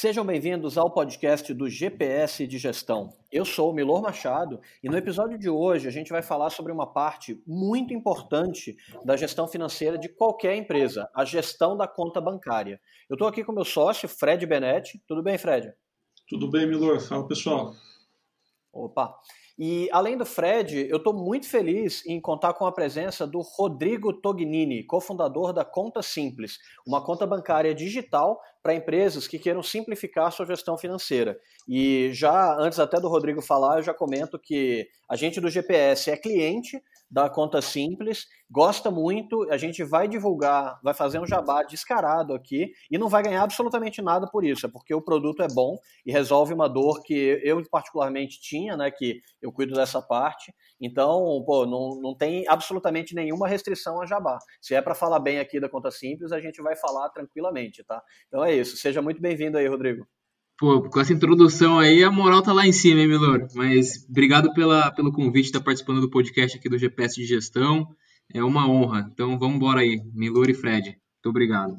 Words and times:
Sejam 0.00 0.24
bem-vindos 0.24 0.78
ao 0.78 0.88
podcast 0.88 1.52
do 1.52 1.68
GPS 1.68 2.46
de 2.46 2.56
Gestão. 2.56 3.12
Eu 3.32 3.44
sou 3.44 3.72
o 3.72 3.74
Milor 3.74 4.00
Machado 4.00 4.60
e 4.80 4.88
no 4.88 4.96
episódio 4.96 5.36
de 5.36 5.50
hoje 5.50 5.88
a 5.88 5.90
gente 5.90 6.10
vai 6.10 6.22
falar 6.22 6.50
sobre 6.50 6.70
uma 6.70 6.86
parte 6.86 7.42
muito 7.44 7.92
importante 7.92 8.76
da 9.04 9.16
gestão 9.16 9.48
financeira 9.48 9.98
de 9.98 10.08
qualquer 10.08 10.54
empresa, 10.54 11.10
a 11.12 11.24
gestão 11.24 11.76
da 11.76 11.88
conta 11.88 12.20
bancária. 12.20 12.80
Eu 13.10 13.14
estou 13.14 13.26
aqui 13.26 13.42
com 13.42 13.50
meu 13.50 13.64
sócio, 13.64 14.08
Fred 14.08 14.46
Benetti. 14.46 15.02
Tudo 15.04 15.20
bem, 15.20 15.36
Fred? 15.36 15.74
Tudo 16.28 16.48
bem, 16.48 16.64
Milor. 16.64 17.00
Fala, 17.00 17.26
pessoal. 17.26 17.74
Opa! 18.72 19.18
E 19.58 19.88
além 19.90 20.16
do 20.16 20.24
Fred, 20.24 20.86
eu 20.88 20.98
estou 20.98 21.12
muito 21.12 21.48
feliz 21.48 22.06
em 22.06 22.20
contar 22.20 22.54
com 22.54 22.64
a 22.64 22.70
presença 22.70 23.26
do 23.26 23.40
Rodrigo 23.40 24.12
Tognini, 24.12 24.84
cofundador 24.84 25.52
da 25.52 25.64
Conta 25.64 26.00
Simples, 26.00 26.58
uma 26.86 27.04
conta 27.04 27.26
bancária 27.26 27.74
digital 27.74 28.40
para 28.62 28.74
empresas 28.74 29.26
que 29.26 29.36
queiram 29.36 29.62
simplificar 29.62 30.30
sua 30.30 30.46
gestão 30.46 30.78
financeira. 30.78 31.36
E 31.66 32.10
já 32.12 32.56
antes 32.56 32.78
até 32.78 33.00
do 33.00 33.08
Rodrigo 33.08 33.42
falar, 33.42 33.78
eu 33.78 33.82
já 33.82 33.92
comento 33.92 34.38
que 34.38 34.86
a 35.10 35.16
gente 35.16 35.40
do 35.40 35.50
GPS 35.50 36.08
é 36.08 36.16
cliente 36.16 36.80
da 37.10 37.28
conta 37.28 37.62
simples, 37.62 38.26
gosta 38.50 38.90
muito, 38.90 39.50
a 39.50 39.56
gente 39.56 39.82
vai 39.82 40.06
divulgar, 40.06 40.78
vai 40.82 40.92
fazer 40.92 41.18
um 41.18 41.26
jabá 41.26 41.62
descarado 41.62 42.34
aqui 42.34 42.70
e 42.90 42.98
não 42.98 43.08
vai 43.08 43.22
ganhar 43.22 43.42
absolutamente 43.42 44.02
nada 44.02 44.26
por 44.30 44.44
isso, 44.44 44.66
é 44.66 44.68
porque 44.68 44.94
o 44.94 45.02
produto 45.02 45.42
é 45.42 45.48
bom 45.48 45.76
e 46.04 46.12
resolve 46.12 46.52
uma 46.52 46.68
dor 46.68 47.02
que 47.02 47.40
eu 47.42 47.62
particularmente 47.70 48.40
tinha, 48.40 48.76
né, 48.76 48.90
que 48.90 49.20
eu 49.40 49.50
cuido 49.52 49.74
dessa 49.74 50.02
parte, 50.02 50.52
então, 50.80 51.42
pô, 51.46 51.66
não, 51.66 52.00
não 52.00 52.14
tem 52.14 52.46
absolutamente 52.48 53.14
nenhuma 53.14 53.48
restrição 53.48 54.00
a 54.00 54.06
jabá. 54.06 54.38
Se 54.60 54.74
é 54.74 54.82
para 54.82 54.94
falar 54.94 55.18
bem 55.18 55.38
aqui 55.38 55.58
da 55.58 55.68
conta 55.68 55.90
simples, 55.90 56.32
a 56.32 56.40
gente 56.40 56.62
vai 56.62 56.76
falar 56.76 57.08
tranquilamente, 57.10 57.82
tá? 57.84 58.02
Então 58.28 58.44
é 58.44 58.54
isso, 58.54 58.76
seja 58.76 59.02
muito 59.02 59.20
bem-vindo 59.20 59.58
aí, 59.58 59.66
Rodrigo. 59.66 60.06
Pô, 60.58 60.82
com 60.82 61.00
essa 61.00 61.12
introdução 61.12 61.78
aí, 61.78 62.02
a 62.02 62.10
moral 62.10 62.42
tá 62.42 62.52
lá 62.52 62.66
em 62.66 62.72
cima, 62.72 63.00
hein, 63.00 63.06
Milor? 63.06 63.46
Mas 63.54 64.04
obrigado 64.10 64.52
pela, 64.52 64.90
pelo 64.90 65.12
convite 65.12 65.44
de 65.44 65.48
estar 65.50 65.60
participando 65.60 66.00
do 66.00 66.10
podcast 66.10 66.58
aqui 66.58 66.68
do 66.68 66.76
GPS 66.76 67.14
de 67.14 67.24
Gestão. 67.24 67.86
É 68.34 68.42
uma 68.42 68.68
honra. 68.68 69.08
Então 69.12 69.38
vamos 69.38 69.54
embora 69.54 69.82
aí, 69.82 70.02
Milor 70.12 70.50
e 70.50 70.54
Fred. 70.54 70.88
Muito 70.88 71.28
obrigado. 71.28 71.76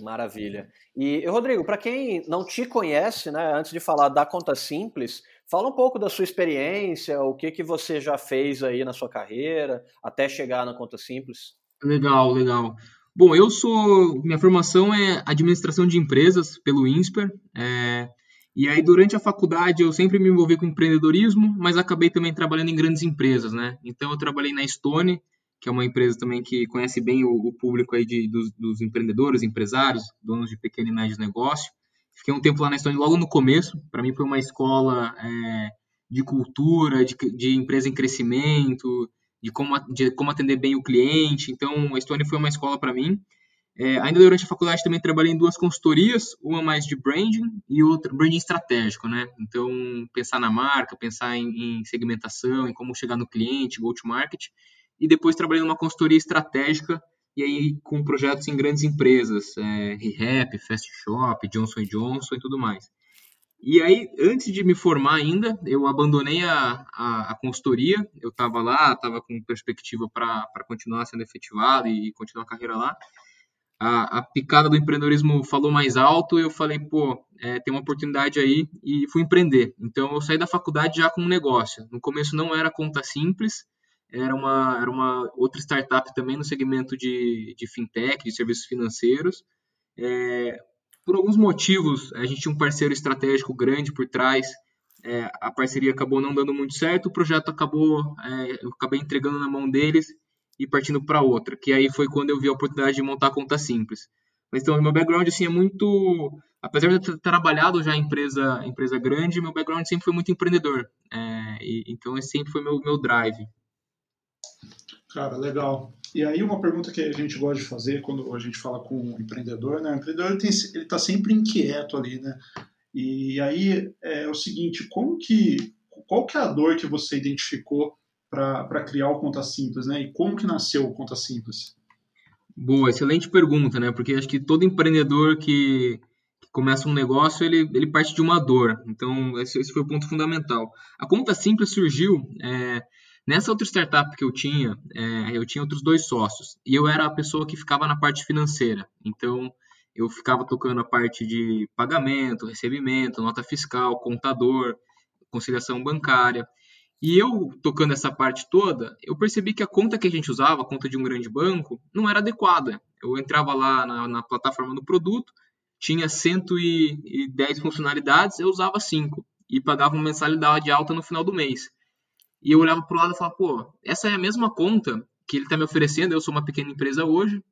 Maravilha. 0.00 0.68
E, 0.96 1.26
Rodrigo, 1.26 1.64
para 1.64 1.76
quem 1.76 2.22
não 2.28 2.46
te 2.46 2.64
conhece, 2.64 3.28
né, 3.32 3.54
antes 3.54 3.72
de 3.72 3.80
falar 3.80 4.08
da 4.08 4.24
Conta 4.24 4.54
Simples, 4.54 5.24
fala 5.50 5.68
um 5.68 5.72
pouco 5.72 5.98
da 5.98 6.08
sua 6.08 6.22
experiência, 6.22 7.20
o 7.20 7.34
que, 7.34 7.50
que 7.50 7.64
você 7.64 8.00
já 8.00 8.16
fez 8.16 8.62
aí 8.62 8.84
na 8.84 8.92
sua 8.92 9.08
carreira, 9.08 9.82
até 10.00 10.28
chegar 10.28 10.64
na 10.64 10.74
Conta 10.74 10.96
Simples. 10.96 11.56
Legal, 11.82 12.32
legal. 12.32 12.76
Bom, 13.14 13.36
eu 13.36 13.50
sou. 13.50 14.22
Minha 14.22 14.38
formação 14.38 14.92
é 14.92 15.22
administração 15.26 15.86
de 15.86 15.98
empresas 15.98 16.58
pelo 16.58 16.86
INSPER. 16.86 17.30
É, 17.54 18.08
e 18.56 18.68
aí, 18.68 18.82
durante 18.82 19.14
a 19.14 19.20
faculdade, 19.20 19.82
eu 19.82 19.92
sempre 19.92 20.18
me 20.18 20.30
envolvi 20.30 20.56
com 20.56 20.66
empreendedorismo, 20.66 21.54
mas 21.58 21.76
acabei 21.76 22.08
também 22.08 22.32
trabalhando 22.32 22.70
em 22.70 22.74
grandes 22.74 23.02
empresas, 23.02 23.52
né? 23.52 23.78
Então, 23.84 24.10
eu 24.10 24.16
trabalhei 24.16 24.52
na 24.52 24.66
Stone, 24.66 25.20
que 25.60 25.68
é 25.68 25.72
uma 25.72 25.84
empresa 25.84 26.18
também 26.18 26.42
que 26.42 26.66
conhece 26.66 27.02
bem 27.02 27.22
o, 27.22 27.32
o 27.34 27.52
público 27.52 27.94
aí 27.94 28.06
de, 28.06 28.28
dos, 28.28 28.50
dos, 28.52 28.80
empreendedores, 28.80 29.42
empresários, 29.42 30.04
donos 30.22 30.48
de 30.48 30.56
pequeno 30.56 30.88
e 30.88 30.92
médio 30.92 31.18
negócio. 31.18 31.70
Fiquei 32.14 32.32
um 32.32 32.40
tempo 32.40 32.62
lá 32.62 32.70
na 32.70 32.78
Stone 32.78 32.96
logo 32.96 33.18
no 33.18 33.28
começo. 33.28 33.78
Para 33.90 34.02
mim, 34.02 34.14
foi 34.14 34.24
uma 34.24 34.38
escola 34.38 35.14
é, 35.18 35.68
de 36.10 36.22
cultura, 36.22 37.04
de, 37.04 37.14
de 37.14 37.54
empresa 37.54 37.90
em 37.90 37.94
crescimento, 37.94 39.10
de 39.42 39.50
como, 39.50 39.78
de 39.92 40.10
como 40.12 40.30
atender 40.30 40.56
bem 40.56 40.76
o 40.76 40.82
cliente. 40.82 41.50
Então, 41.50 41.94
a 41.94 42.00
Stone 42.00 42.28
foi 42.28 42.38
uma 42.38 42.48
escola 42.48 42.78
para 42.78 42.94
mim. 42.94 43.20
É, 43.76 43.98
ainda 44.00 44.20
durante 44.20 44.44
a 44.44 44.48
faculdade 44.48 44.82
também 44.82 45.00
trabalhei 45.00 45.32
em 45.32 45.36
duas 45.36 45.56
consultorias, 45.56 46.36
uma 46.42 46.62
mais 46.62 46.84
de 46.84 46.94
branding 46.94 47.50
e 47.68 47.82
outra 47.82 48.14
branding 48.14 48.36
estratégico, 48.36 49.08
né? 49.08 49.26
Então, 49.40 49.70
pensar 50.12 50.38
na 50.38 50.50
marca, 50.50 50.94
pensar 50.94 51.36
em, 51.36 51.80
em 51.80 51.84
segmentação, 51.84 52.68
em 52.68 52.74
como 52.74 52.94
chegar 52.94 53.16
no 53.16 53.26
cliente, 53.26 53.80
go-to-market. 53.80 54.48
E 55.00 55.08
depois 55.08 55.34
trabalhei 55.34 55.62
numa 55.62 55.76
consultoria 55.76 56.18
estratégica 56.18 57.02
e 57.34 57.42
aí 57.42 57.76
com 57.82 58.04
projetos 58.04 58.46
em 58.46 58.56
grandes 58.56 58.82
empresas, 58.82 59.56
é, 59.56 59.94
ReHap, 59.94 60.58
Fast 60.58 60.88
Shop, 61.02 61.48
Johnson 61.48 61.82
Johnson 61.84 62.34
e 62.34 62.38
tudo 62.38 62.58
mais. 62.58 62.90
E 63.62 63.80
aí, 63.80 64.08
antes 64.18 64.52
de 64.52 64.64
me 64.64 64.74
formar 64.74 65.14
ainda, 65.14 65.56
eu 65.64 65.86
abandonei 65.86 66.42
a, 66.42 66.84
a, 66.92 67.30
a 67.30 67.38
consultoria. 67.40 67.96
Eu 68.20 68.30
estava 68.30 68.60
lá, 68.60 68.92
estava 68.92 69.22
com 69.22 69.40
perspectiva 69.44 70.10
para 70.12 70.64
continuar 70.66 71.06
sendo 71.06 71.22
efetivado 71.22 71.86
e 71.86 72.12
continuar 72.12 72.42
a 72.42 72.48
carreira 72.48 72.76
lá. 72.76 72.96
A, 73.78 74.18
a, 74.18 74.22
picada 74.22 74.68
do 74.68 74.76
empreendedorismo 74.76 75.44
falou 75.44 75.70
mais 75.70 75.96
alto. 75.96 76.40
Eu 76.40 76.50
falei, 76.50 76.80
pô, 76.80 77.24
é, 77.40 77.60
tem 77.60 77.72
uma 77.72 77.80
oportunidade 77.80 78.40
aí 78.40 78.68
e 78.82 79.06
fui 79.12 79.22
empreender. 79.22 79.72
Então, 79.78 80.12
eu 80.12 80.20
saí 80.20 80.36
da 80.36 80.46
faculdade 80.48 81.00
já 81.00 81.08
com 81.08 81.22
um 81.22 81.28
negócio. 81.28 81.86
No 81.92 82.00
começo 82.00 82.34
não 82.34 82.56
era 82.56 82.68
conta 82.68 83.00
simples, 83.04 83.64
era 84.12 84.34
uma, 84.34 84.76
era 84.80 84.90
uma 84.90 85.30
outra 85.36 85.60
startup 85.60 86.12
também 86.14 86.36
no 86.36 86.44
segmento 86.44 86.96
de, 86.96 87.54
de 87.56 87.66
fintech, 87.68 88.24
de 88.24 88.32
serviços 88.32 88.66
financeiros. 88.66 89.44
É, 89.96 90.58
por 91.04 91.16
alguns 91.16 91.36
motivos, 91.36 92.12
a 92.14 92.24
gente 92.24 92.40
tinha 92.40 92.54
um 92.54 92.58
parceiro 92.58 92.92
estratégico 92.92 93.54
grande 93.54 93.92
por 93.92 94.08
trás, 94.08 94.46
é, 95.04 95.30
a 95.40 95.50
parceria 95.50 95.90
acabou 95.90 96.20
não 96.20 96.34
dando 96.34 96.54
muito 96.54 96.74
certo, 96.74 97.06
o 97.06 97.12
projeto 97.12 97.50
acabou, 97.50 98.14
é, 98.24 98.64
eu 98.64 98.70
acabei 98.70 99.00
entregando 99.00 99.38
na 99.38 99.48
mão 99.48 99.68
deles 99.68 100.06
e 100.58 100.66
partindo 100.66 101.04
para 101.04 101.22
outra, 101.22 101.56
que 101.56 101.72
aí 101.72 101.90
foi 101.90 102.06
quando 102.06 102.30
eu 102.30 102.38
vi 102.38 102.48
a 102.48 102.52
oportunidade 102.52 102.96
de 102.96 103.02
montar 103.02 103.28
a 103.28 103.34
conta 103.34 103.58
simples. 103.58 104.08
Mas 104.52 104.62
então, 104.62 104.80
meu 104.80 104.92
background 104.92 105.26
assim 105.26 105.46
é 105.46 105.48
muito, 105.48 106.30
apesar 106.60 106.88
de 106.88 106.94
eu 106.94 107.00
ter 107.00 107.18
trabalhado 107.18 107.82
já 107.82 107.96
em 107.96 108.02
empresa, 108.02 108.62
empresa 108.64 108.98
grande, 108.98 109.40
meu 109.40 109.52
background 109.52 109.86
sempre 109.86 110.04
foi 110.04 110.12
muito 110.12 110.30
empreendedor. 110.30 110.88
É, 111.10 111.58
e, 111.60 111.84
então 111.88 112.16
esse 112.16 112.28
sempre 112.28 112.52
foi 112.52 112.62
meu 112.62 112.78
meu 112.80 113.00
drive. 113.00 113.46
Cara, 115.12 115.36
legal. 115.36 115.92
E 116.14 116.22
aí 116.22 116.42
uma 116.42 116.60
pergunta 116.60 116.92
que 116.92 117.00
a 117.00 117.12
gente 117.12 117.38
gosta 117.38 117.62
de 117.62 117.68
fazer 117.68 118.02
quando 118.02 118.34
a 118.34 118.38
gente 118.38 118.58
fala 118.58 118.80
com 118.80 119.00
um 119.00 119.20
empreendedor, 119.20 119.80
né? 119.80 119.92
O 119.92 119.96
empreendedor 119.96 120.32
ele 120.32 120.48
está 120.48 120.98
sempre 120.98 121.32
inquieto 121.32 121.96
ali, 121.96 122.20
né? 122.20 122.38
E 122.94 123.40
aí 123.40 123.90
é 124.02 124.28
o 124.28 124.34
seguinte, 124.34 124.86
como 124.90 125.16
que, 125.16 125.72
qual 126.06 126.26
que 126.26 126.36
é 126.36 126.40
a 126.40 126.52
dor 126.52 126.76
que 126.76 126.86
você 126.86 127.16
identificou 127.16 127.94
para 128.28 128.84
criar 128.84 129.08
o 129.08 129.20
Conta 129.20 129.42
Simples, 129.42 129.86
né? 129.86 130.02
E 130.02 130.12
como 130.12 130.36
que 130.36 130.46
nasceu 130.46 130.84
o 130.84 130.92
Conta 130.92 131.16
Simples? 131.16 131.74
Boa, 132.54 132.90
excelente 132.90 133.30
pergunta, 133.30 133.80
né? 133.80 133.90
Porque 133.90 134.14
acho 134.14 134.28
que 134.28 134.38
todo 134.38 134.64
empreendedor 134.64 135.38
que, 135.38 135.98
que 136.42 136.50
começa 136.52 136.86
um 136.86 136.92
negócio, 136.92 137.44
ele, 137.46 137.70
ele 137.72 137.86
parte 137.86 138.14
de 138.14 138.20
uma 138.20 138.38
dor. 138.38 138.82
Então, 138.86 139.38
esse, 139.40 139.58
esse 139.58 139.72
foi 139.72 139.80
o 139.80 139.86
ponto 139.86 140.06
fundamental. 140.06 140.70
A 140.98 141.06
Conta 141.06 141.34
Simples 141.34 141.70
surgiu... 141.70 142.28
É, 142.42 142.82
Nessa 143.26 143.52
outra 143.52 143.64
startup 143.64 144.16
que 144.16 144.24
eu 144.24 144.32
tinha, 144.32 144.76
é, 144.94 145.36
eu 145.36 145.46
tinha 145.46 145.62
outros 145.62 145.82
dois 145.82 146.06
sócios 146.06 146.56
e 146.66 146.74
eu 146.74 146.88
era 146.88 147.06
a 147.06 147.10
pessoa 147.10 147.46
que 147.46 147.56
ficava 147.56 147.86
na 147.86 147.96
parte 147.96 148.24
financeira. 148.24 148.88
Então, 149.04 149.52
eu 149.94 150.08
ficava 150.08 150.44
tocando 150.44 150.80
a 150.80 150.84
parte 150.84 151.24
de 151.26 151.68
pagamento, 151.76 152.46
recebimento, 152.46 153.22
nota 153.22 153.42
fiscal, 153.42 154.00
contador, 154.00 154.76
conciliação 155.30 155.82
bancária. 155.82 156.46
E 157.00 157.18
eu 157.18 157.50
tocando 157.62 157.92
essa 157.92 158.10
parte 158.12 158.48
toda, 158.50 158.96
eu 159.02 159.16
percebi 159.16 159.52
que 159.52 159.62
a 159.62 159.66
conta 159.66 159.98
que 159.98 160.06
a 160.06 160.10
gente 160.10 160.30
usava, 160.30 160.62
a 160.62 160.64
conta 160.64 160.88
de 160.88 160.96
um 160.96 161.02
grande 161.02 161.28
banco, 161.28 161.80
não 161.94 162.08
era 162.08 162.20
adequada. 162.20 162.80
Eu 163.02 163.18
entrava 163.18 163.54
lá 163.54 163.86
na, 163.86 164.08
na 164.08 164.22
plataforma 164.22 164.74
do 164.74 164.84
produto, 164.84 165.32
tinha 165.78 166.08
110 166.08 167.58
funcionalidades, 167.58 168.38
eu 168.38 168.48
usava 168.48 168.78
5 168.78 169.24
e 169.50 169.60
pagava 169.60 169.94
uma 169.94 170.04
mensalidade 170.04 170.70
alta 170.70 170.94
no 170.94 171.02
final 171.02 171.24
do 171.24 171.32
mês. 171.32 171.70
E 172.42 172.52
eu 172.52 172.58
olhava 172.58 172.82
para 172.82 172.96
o 172.96 173.00
lado 173.00 173.14
e 173.14 173.16
falava, 173.16 173.36
pô, 173.36 173.72
essa 173.84 174.08
é 174.08 174.14
a 174.14 174.18
mesma 174.18 174.52
conta 174.52 175.06
que 175.26 175.36
ele 175.36 175.44
está 175.44 175.56
me 175.56 175.64
oferecendo. 175.64 176.12
Eu 176.12 176.20
sou 176.20 176.32
uma 176.32 176.44
pequena 176.44 176.70
empresa 176.70 177.04
hoje, 177.04 177.42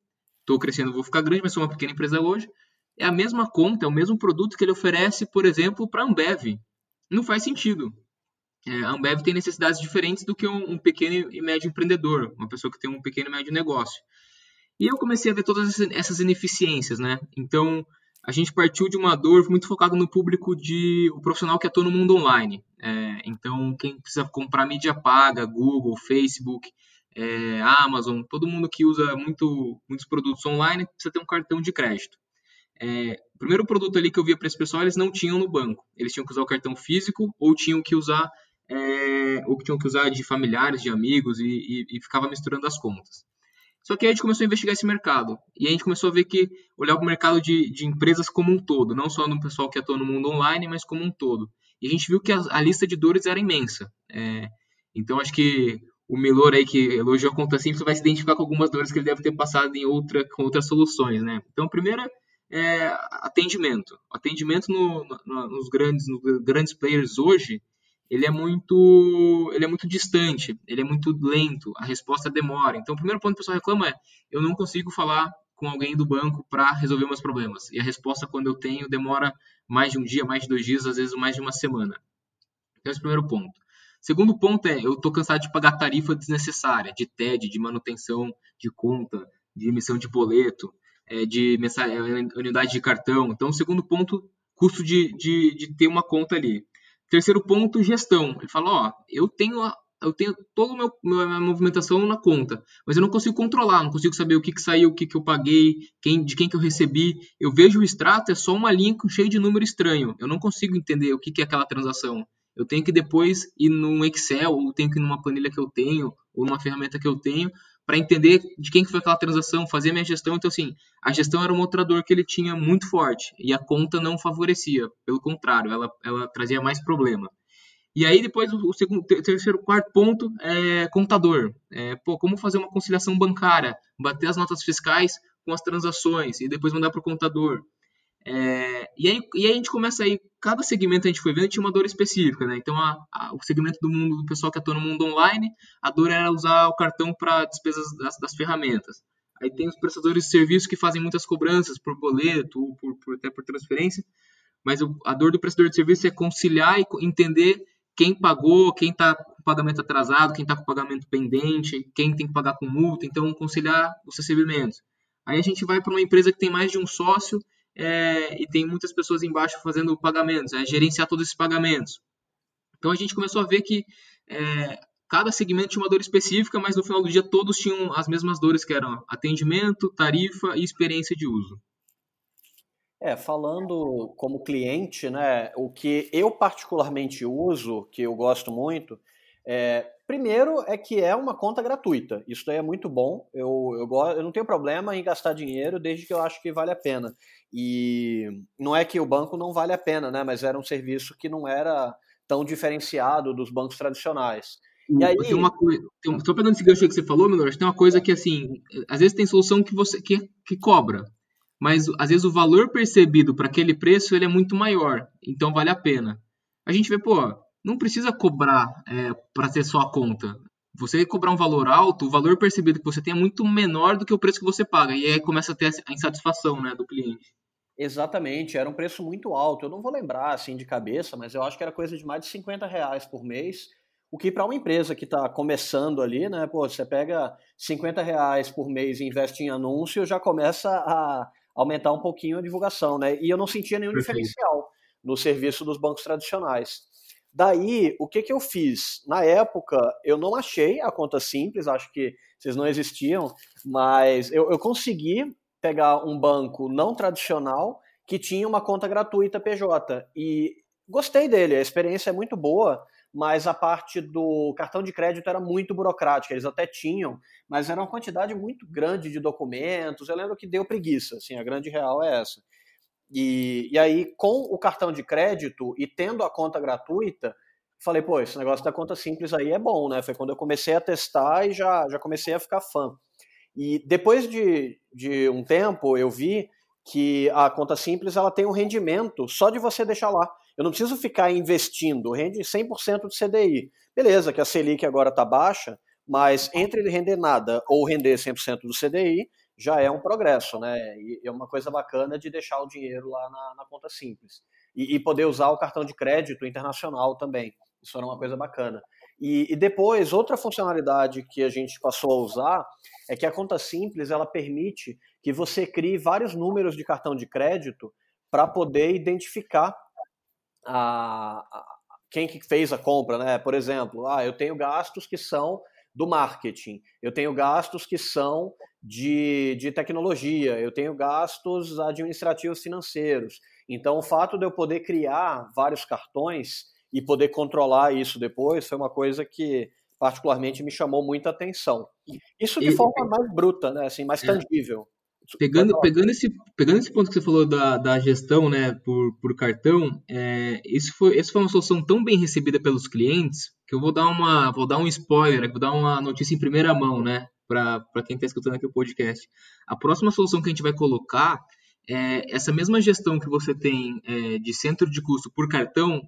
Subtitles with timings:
[0.41, 2.49] estou crescendo, vou ficar grande, mas sou uma pequena empresa hoje.
[2.97, 6.05] É a mesma conta, é o mesmo produto que ele oferece, por exemplo, para a
[6.05, 6.59] Ambev.
[7.09, 7.93] Não faz sentido.
[8.67, 12.47] É, a Ambev tem necessidades diferentes do que um, um, pequeno e médio empreendedor, uma
[12.47, 14.01] pessoa que tem um pequeno e médio negócio.
[14.79, 17.19] E eu comecei a ver todas essas ineficiências, né?
[17.37, 17.85] Então,
[18.23, 21.83] a gente partiu de uma dor muito focada no público de o profissional que atua
[21.83, 22.63] no mundo online.
[22.81, 26.67] É, então, quem precisa comprar mídia paga, Google, Facebook,
[27.15, 31.71] é, Amazon, todo mundo que usa muito, muitos produtos online precisa ter um cartão de
[31.71, 32.17] crédito.
[32.81, 35.47] É, o primeiro produto ali que eu via para esse pessoal, eles não tinham no
[35.47, 35.85] banco.
[35.95, 38.27] Eles tinham que usar o cartão físico ou tinham que usar
[38.67, 42.79] é, ou tinham que usar de familiares, de amigos e, e, e ficava misturando as
[42.79, 43.23] contas.
[43.83, 45.37] Só que aí a gente começou a investigar esse mercado.
[45.57, 48.51] E a gente começou a ver que olhar para o mercado de, de empresas como
[48.51, 51.49] um todo, não só no pessoal que atua no mundo online, mas como um todo.
[51.81, 53.91] E a gente viu que a, a lista de dores era imensa.
[54.11, 54.47] É,
[54.95, 55.79] então acho que
[56.11, 58.99] o Melor aí que elogiou a conta simples vai se identificar com algumas dores que
[58.99, 61.41] ele deve ter passado em outra, com outras soluções, né?
[61.53, 62.05] Então, a primeira
[62.51, 62.87] é
[63.21, 63.97] atendimento.
[64.11, 67.61] Atendimento no, no, nos grandes, nos grandes players hoje,
[68.09, 72.77] ele é muito ele é muito distante, ele é muito lento, a resposta demora.
[72.77, 73.93] Então, o primeiro ponto que o pessoal reclama é:
[74.29, 77.71] eu não consigo falar com alguém do banco para resolver meus problemas.
[77.71, 79.31] E a resposta, quando eu tenho, demora
[79.71, 81.95] mais de um dia, mais de dois dias, às vezes mais de uma semana.
[82.77, 83.57] Então, esse é o primeiro ponto.
[84.01, 88.69] Segundo ponto é: eu estou cansado de pagar tarifa desnecessária, de TED, de manutenção de
[88.69, 89.25] conta,
[89.55, 90.73] de emissão de boleto,
[91.07, 93.29] é, de é, unidade de cartão.
[93.31, 96.65] Então, segundo ponto, custo de, de, de ter uma conta ali.
[97.09, 98.35] Terceiro ponto, gestão.
[98.37, 99.61] Ele fala, ó, eu tenho
[100.01, 104.15] eu tenho toda a minha movimentação na conta, mas eu não consigo controlar, não consigo
[104.15, 106.59] saber o que, que saiu, o que, que eu paguei, quem, de quem que eu
[106.59, 107.15] recebi.
[107.39, 110.15] Eu vejo o extrato, é só uma linha cheia de número estranho.
[110.19, 112.25] Eu não consigo entender o que, que é aquela transação.
[112.55, 115.69] Eu tenho que depois ir num Excel, ou tenho que ir numa planilha que eu
[115.69, 117.49] tenho, ou numa ferramenta que eu tenho,
[117.85, 120.35] para entender de quem que foi aquela transação, fazer minha gestão.
[120.35, 123.59] Então, assim, a gestão era um outro dor que ele tinha muito forte e a
[123.59, 124.89] conta não favorecia.
[125.05, 127.29] Pelo contrário, ela, ela trazia mais problema.
[127.95, 131.53] E aí, depois, o segundo, terceiro, quarto ponto é contador.
[131.69, 135.13] É, pô, como fazer uma conciliação bancária, bater as notas fiscais
[135.45, 137.61] com as transações e depois mandar para o contador.
[138.25, 141.47] É, e, aí, e aí a gente começa aí, cada segmento a gente foi vendo
[141.47, 142.55] tinha uma dor específica, né?
[142.55, 145.49] Então, a, a, o segmento do mundo, do pessoal que atua no mundo online,
[145.81, 149.01] a dor era usar o cartão para despesas das, das, ferramentas.
[149.41, 153.31] Aí tem os prestadores de serviço que fazem muitas cobranças por boleto, por, por, até
[153.31, 154.05] por transferência,
[154.63, 157.59] mas a dor do prestador de serviço é conciliar e entender
[157.95, 162.33] quem pagou, quem está com pagamento atrasado, quem está com pagamento pendente, quem tem que
[162.33, 164.81] pagar com multa, então conciliar os recebimentos.
[165.25, 167.39] Aí a gente vai para uma empresa que tem mais de um sócio
[167.75, 171.99] é, e tem muitas pessoas embaixo fazendo pagamentos, é gerenciar todos esses pagamentos.
[172.77, 173.85] Então a gente começou a ver que
[174.27, 178.07] é, cada segmento tinha uma dor específica, mas no final do dia todos tinham as
[178.07, 181.59] mesmas dores que eram atendimento, tarifa e experiência de uso.
[183.01, 188.99] É, falando como cliente, né, o que eu particularmente uso, que eu gosto muito,
[189.43, 192.23] é, primeiro é que é uma conta gratuita.
[192.27, 193.27] Isso daí é muito bom.
[193.33, 196.69] Eu, eu, eu não tenho problema em gastar dinheiro desde que eu acho que vale
[196.69, 197.15] a pena.
[197.51, 198.27] E
[198.59, 200.23] não é que o banco não vale a pena, né?
[200.23, 201.95] Mas era um serviço que não era
[202.27, 204.57] tão diferenciado dos bancos tradicionais.
[204.89, 205.15] E aí...
[205.17, 208.01] Tem uma coisa, tem, só pegando esse gancho que você falou, Menor, tem uma coisa
[208.01, 211.05] que assim, às vezes tem solução que você que, que cobra,
[211.61, 215.69] mas às vezes o valor percebido para aquele preço ele é muito maior, então vale
[215.69, 216.19] a pena.
[216.65, 220.35] A gente vê, pô, não precisa cobrar é, para ter só a conta.
[220.73, 224.05] Você cobrar um valor alto, o valor percebido que você tem é muito menor do
[224.05, 224.95] que o preço que você paga.
[224.95, 227.31] E aí começa a ter a insatisfação né, do cliente.
[227.77, 229.65] Exatamente, era um preço muito alto.
[229.65, 232.21] Eu não vou lembrar assim de cabeça, mas eu acho que era coisa de mais
[232.21, 233.67] de 50 reais por mês.
[234.09, 236.47] O que para uma empresa que está começando ali, né?
[236.47, 241.91] Pô, você pega 50 reais por mês e investe em anúncio, já começa a aumentar
[241.91, 243.17] um pouquinho a divulgação, né?
[243.21, 244.17] E eu não sentia nenhum Perfeito.
[244.17, 244.69] diferencial
[245.03, 246.81] no serviço dos bancos tradicionais.
[247.33, 249.01] Daí, o que, que eu fiz?
[249.07, 253.33] Na época, eu não achei a conta simples, acho que vocês não existiam,
[253.65, 255.25] mas eu, eu consegui
[255.61, 260.05] pegar um banco não tradicional que tinha uma conta gratuita PJ.
[260.15, 260.55] E
[260.89, 265.39] gostei dele, a experiência é muito boa, mas a parte do cartão de crédito era
[265.39, 266.33] muito burocrática.
[266.33, 270.07] Eles até tinham, mas era uma quantidade muito grande de documentos.
[270.07, 272.41] Eu lembro que deu preguiça, assim, a grande real é essa.
[273.11, 277.35] E, e aí, com o cartão de crédito e tendo a conta gratuita,
[277.83, 280.01] falei, pô, esse negócio da conta simples aí é bom, né?
[280.01, 282.95] Foi quando eu comecei a testar e já, já comecei a ficar fã.
[283.55, 286.49] E depois de, de um tempo, eu vi
[286.85, 290.31] que a conta simples ela tem um rendimento só de você deixar lá.
[290.57, 293.71] Eu não preciso ficar investindo, rende 100% do CDI.
[293.95, 295.77] Beleza, que a Selic agora está baixa,
[296.07, 300.77] mas entre render nada ou render 100% do CDI, já é um progresso, né?
[300.97, 304.41] E é uma coisa bacana de deixar o dinheiro lá na, na conta simples.
[304.75, 307.53] E, e, poder usar o cartão de crédito internacional também.
[307.81, 308.81] Isso era uma coisa bacana.
[309.19, 312.65] E, e, depois, outra funcionalidade que a gente passou a usar
[313.09, 317.27] é que a conta simples ela permite que você crie vários números de cartão de
[317.27, 317.93] crédito
[318.31, 319.75] para poder identificar
[320.65, 321.65] a, a,
[322.09, 323.37] quem que fez a compra, né?
[323.37, 325.61] Por exemplo, ah, eu tenho gastos que são
[325.93, 333.39] do marketing, eu tenho gastos que são de, de tecnologia, eu tenho gastos administrativos financeiros.
[333.67, 338.77] Então, o fato de eu poder criar vários cartões e poder controlar isso depois foi
[338.77, 341.87] uma coisa que particularmente me chamou muita atenção.
[342.39, 343.85] Isso de e, forma mais bruta, né?
[343.85, 344.27] Assim, mais é.
[344.27, 344.87] tangível.
[345.37, 349.35] Pegando, pegando, esse, pegando esse ponto que você falou da, da gestão né, por, por
[349.35, 353.79] cartão, é, isso foi, essa foi uma solução tão bem recebida pelos clientes que eu
[353.79, 357.27] vou dar, uma, vou dar um spoiler, vou dar uma notícia em primeira mão né,
[357.47, 359.27] para quem está escutando aqui o podcast.
[359.67, 361.39] A próxima solução que a gente vai colocar
[361.89, 366.01] é essa mesma gestão que você tem é, de centro de custo por cartão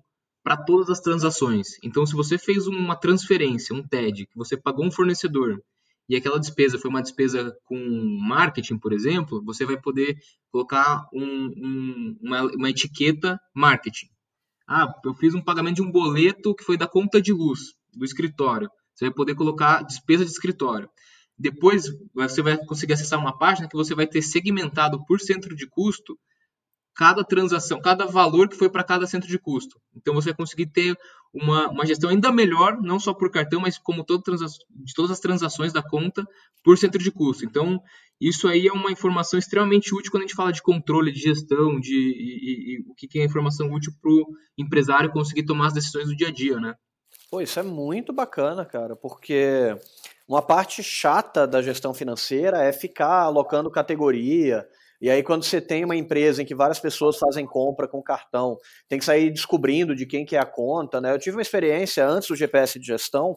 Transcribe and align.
para 0.43 0.57
todas 0.57 0.89
as 0.89 0.99
transações. 0.99 1.77
Então, 1.81 2.05
se 2.05 2.13
você 2.13 2.37
fez 2.37 2.67
uma 2.67 2.95
transferência, 2.95 3.73
um 3.73 3.81
TED, 3.81 4.25
que 4.25 4.37
você 4.37 4.57
pagou 4.57 4.85
um 4.85 4.91
fornecedor 4.91 5.61
e 6.07 6.15
aquela 6.15 6.39
despesa 6.39 6.77
foi 6.77 6.89
uma 6.89 7.01
despesa 7.01 7.55
com 7.65 7.77
marketing, 8.27 8.77
por 8.77 8.91
exemplo, 8.91 9.43
você 9.43 9.65
vai 9.65 9.79
poder 9.79 10.17
colocar 10.51 11.07
um, 11.13 11.23
um, 11.23 12.17
uma, 12.21 12.41
uma, 12.43 12.69
etiqueta 12.69 13.39
marketing. 13.55 14.07
Ah, 14.67 14.93
eu 15.05 15.13
fiz 15.13 15.33
um 15.33 15.41
pagamento 15.41 15.75
de 15.75 15.81
um 15.81 15.91
boleto 15.91 16.53
que 16.55 16.63
foi 16.63 16.77
da 16.77 16.87
conta 16.87 17.21
de 17.21 17.31
luz 17.31 17.73
do 17.93 18.05
escritório. 18.05 18.69
Você 18.93 19.05
vai 19.05 19.13
poder 19.13 19.35
colocar 19.35 19.81
despesa 19.83 20.25
de 20.25 20.31
escritório. 20.31 20.89
Depois 21.37 21.85
você 22.13 22.41
vai 22.41 22.57
conseguir 22.65 22.93
acessar 22.93 23.19
uma 23.19 23.37
página 23.37 23.67
que 23.67 23.75
você 23.75 23.95
vai 23.95 24.05
ter 24.05 24.21
segmentado 24.21 25.03
por 25.05 25.19
centro 25.19 25.55
de 25.55 25.67
custo 25.67 26.17
cada 26.95 27.23
transação, 27.23 27.81
cada 27.81 28.05
valor 28.05 28.47
que 28.47 28.55
foi 28.55 28.69
para 28.69 28.83
cada 28.83 29.07
centro 29.07 29.27
de 29.27 29.39
custo. 29.39 29.79
Então 29.95 30.13
você 30.13 30.29
vai 30.29 30.37
conseguir 30.37 30.67
ter 30.67 30.97
uma, 31.33 31.67
uma 31.69 31.85
gestão 31.85 32.09
ainda 32.09 32.31
melhor, 32.31 32.79
não 32.81 32.99
só 32.99 33.13
por 33.13 33.31
cartão, 33.31 33.59
mas 33.59 33.77
como 33.77 34.03
todo 34.03 34.21
de 34.21 34.93
todas 34.93 35.11
as 35.11 35.19
transações 35.19 35.73
da 35.73 35.81
conta 35.81 36.23
por 36.63 36.77
centro 36.77 37.01
de 37.01 37.11
custo. 37.11 37.43
Então, 37.43 37.81
isso 38.21 38.47
aí 38.47 38.67
é 38.67 38.71
uma 38.71 38.91
informação 38.91 39.39
extremamente 39.39 39.93
útil 39.93 40.11
quando 40.11 40.23
a 40.23 40.27
gente 40.27 40.35
fala 40.35 40.53
de 40.53 40.61
controle, 40.61 41.11
de 41.11 41.19
gestão, 41.19 41.79
de 41.79 42.85
o 42.87 42.93
que 42.93 43.19
é 43.19 43.25
informação 43.25 43.71
útil 43.71 43.91
para 43.99 44.11
o 44.11 44.27
empresário 44.57 45.11
conseguir 45.11 45.43
tomar 45.43 45.67
as 45.67 45.73
decisões 45.73 46.07
do 46.07 46.15
dia 46.15 46.27
a 46.27 46.31
dia, 46.31 46.59
né? 46.59 46.75
Pô, 47.29 47.41
isso 47.41 47.59
é 47.59 47.63
muito 47.63 48.13
bacana, 48.13 48.63
cara, 48.63 48.95
porque 48.95 49.75
uma 50.27 50.41
parte 50.41 50.83
chata 50.83 51.47
da 51.47 51.63
gestão 51.63 51.93
financeira 51.93 52.63
é 52.63 52.71
ficar 52.71 53.23
alocando 53.23 53.71
categoria, 53.71 54.67
e 55.03 55.09
aí, 55.09 55.21
quando 55.21 55.43
você 55.43 55.59
tem 55.59 55.83
uma 55.83 55.97
empresa 55.97 56.41
em 56.41 56.45
que 56.45 56.55
várias 56.55 56.79
pessoas 56.79 57.17
fazem 57.17 57.45
compra 57.45 57.89
com 57.89 58.01
cartão, 58.01 58.57
tem 58.87 58.97
que 58.97 59.03
sair 59.03 59.29
descobrindo 59.29 59.93
de 59.93 60.05
quem 60.05 60.25
que 60.25 60.33
é 60.33 60.39
a 60.39 60.45
conta, 60.45 61.01
né? 61.01 61.11
Eu 61.11 61.19
tive 61.19 61.35
uma 61.35 61.41
experiência 61.41 62.07
antes 62.07 62.29
do 62.29 62.37
GPS 62.37 62.79
de 62.79 62.85
gestão, 62.85 63.35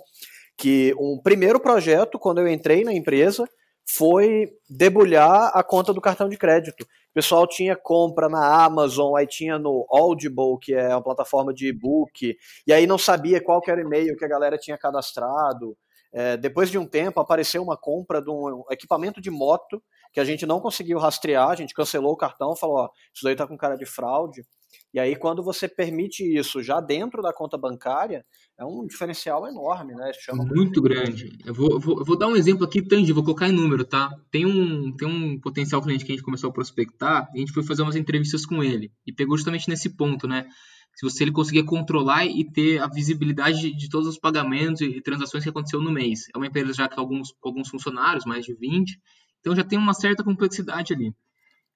que 0.57 0.95
um 0.97 1.21
primeiro 1.21 1.59
projeto, 1.59 2.21
quando 2.21 2.41
eu 2.41 2.47
entrei 2.47 2.85
na 2.85 2.93
empresa, 2.93 3.49
foi 3.85 4.49
debulhar 4.71 5.51
a 5.53 5.65
conta 5.65 5.93
do 5.93 6.01
cartão 6.01 6.29
de 6.29 6.37
crédito. 6.37 6.83
O 6.83 7.13
pessoal 7.13 7.49
tinha 7.49 7.75
compra 7.75 8.29
na 8.29 8.65
Amazon, 8.65 9.17
aí 9.17 9.27
tinha 9.27 9.59
no 9.59 9.89
Audible, 9.91 10.61
que 10.63 10.73
é 10.73 10.91
uma 10.91 11.03
plataforma 11.03 11.53
de 11.53 11.67
e-book, 11.67 12.37
e 12.65 12.73
aí 12.73 12.87
não 12.87 12.97
sabia 12.97 13.41
qual 13.41 13.61
era 13.67 13.83
o 13.83 13.85
e-mail 13.85 14.17
que 14.17 14.25
a 14.25 14.29
galera 14.29 14.57
tinha 14.57 14.79
cadastrado. 14.79 15.77
É, 16.13 16.37
depois 16.37 16.71
de 16.71 16.79
um 16.79 16.87
tempo, 16.87 17.19
apareceu 17.19 17.61
uma 17.61 17.77
compra 17.77 18.23
de 18.23 18.31
um 18.31 18.65
equipamento 18.71 19.21
de 19.21 19.31
moto 19.31 19.83
que 20.17 20.21
a 20.21 20.25
gente 20.25 20.47
não 20.47 20.61
conseguiu 20.61 20.99
rastrear, 20.99 21.51
a 21.51 21.55
gente 21.55 21.75
cancelou 21.75 22.13
o 22.13 22.17
cartão, 22.17 22.57
falou, 22.57 22.77
ó, 22.77 22.89
isso 23.15 23.23
daí 23.23 23.37
tá 23.37 23.47
com 23.47 23.55
cara 23.55 23.77
de 23.77 23.85
fraude. 23.85 24.47
E 24.95 24.99
aí, 24.99 25.15
quando 25.15 25.43
você 25.43 25.69
permite 25.69 26.23
isso 26.25 26.63
já 26.63 26.81
dentro 26.81 27.21
da 27.21 27.35
conta 27.35 27.59
bancária, 27.59 28.25
é 28.59 28.65
um 28.65 28.87
diferencial 28.87 29.47
enorme, 29.47 29.95
né? 29.95 30.11
Chama 30.19 30.43
muito 30.47 30.81
grande. 30.81 31.37
Eu 31.45 31.53
vou, 31.53 31.79
vou, 31.79 32.03
vou, 32.03 32.17
dar 32.17 32.29
um 32.29 32.35
exemplo 32.35 32.65
aqui 32.65 32.81
tangível, 32.81 33.17
vou 33.17 33.25
colocar 33.25 33.47
em 33.47 33.53
número, 33.53 33.85
tá? 33.85 34.09
Tem 34.31 34.47
um, 34.47 34.91
tem 34.97 35.07
um 35.07 35.39
potencial 35.39 35.83
cliente 35.83 36.03
que 36.03 36.13
a 36.13 36.15
gente 36.15 36.25
começou 36.25 36.49
a 36.49 36.53
prospectar, 36.53 37.29
a 37.31 37.39
gente 37.39 37.53
foi 37.53 37.63
fazer 37.63 37.83
umas 37.83 37.95
entrevistas 37.95 38.47
com 38.47 38.65
ele, 38.65 38.91
e 39.07 39.13
pegou 39.13 39.37
justamente 39.37 39.69
nesse 39.69 39.95
ponto, 39.99 40.27
né? 40.27 40.47
Se 40.95 41.05
você 41.05 41.25
ele 41.25 41.33
conseguir 41.33 41.65
controlar 41.65 42.25
e 42.25 42.43
ter 42.51 42.79
a 42.79 42.87
visibilidade 42.87 43.61
de, 43.61 43.77
de 43.77 43.91
todos 43.91 44.09
os 44.09 44.19
pagamentos 44.19 44.81
e, 44.81 44.87
e 44.87 45.03
transações 45.03 45.45
que 45.45 45.51
aconteceu 45.51 45.79
no 45.79 45.93
mês. 45.93 46.21
É 46.35 46.39
uma 46.39 46.47
empresa 46.47 46.73
já 46.73 46.89
com 46.89 46.99
alguns, 46.99 47.33
com 47.39 47.51
alguns 47.51 47.69
funcionários, 47.69 48.25
mais 48.25 48.47
de 48.47 48.55
20, 48.55 48.99
então 49.47 49.55
já 49.55 49.63
tem 49.63 49.79
uma 49.79 49.95
certa 49.95 50.25
complexidade 50.25 50.93
ali. 50.93 51.15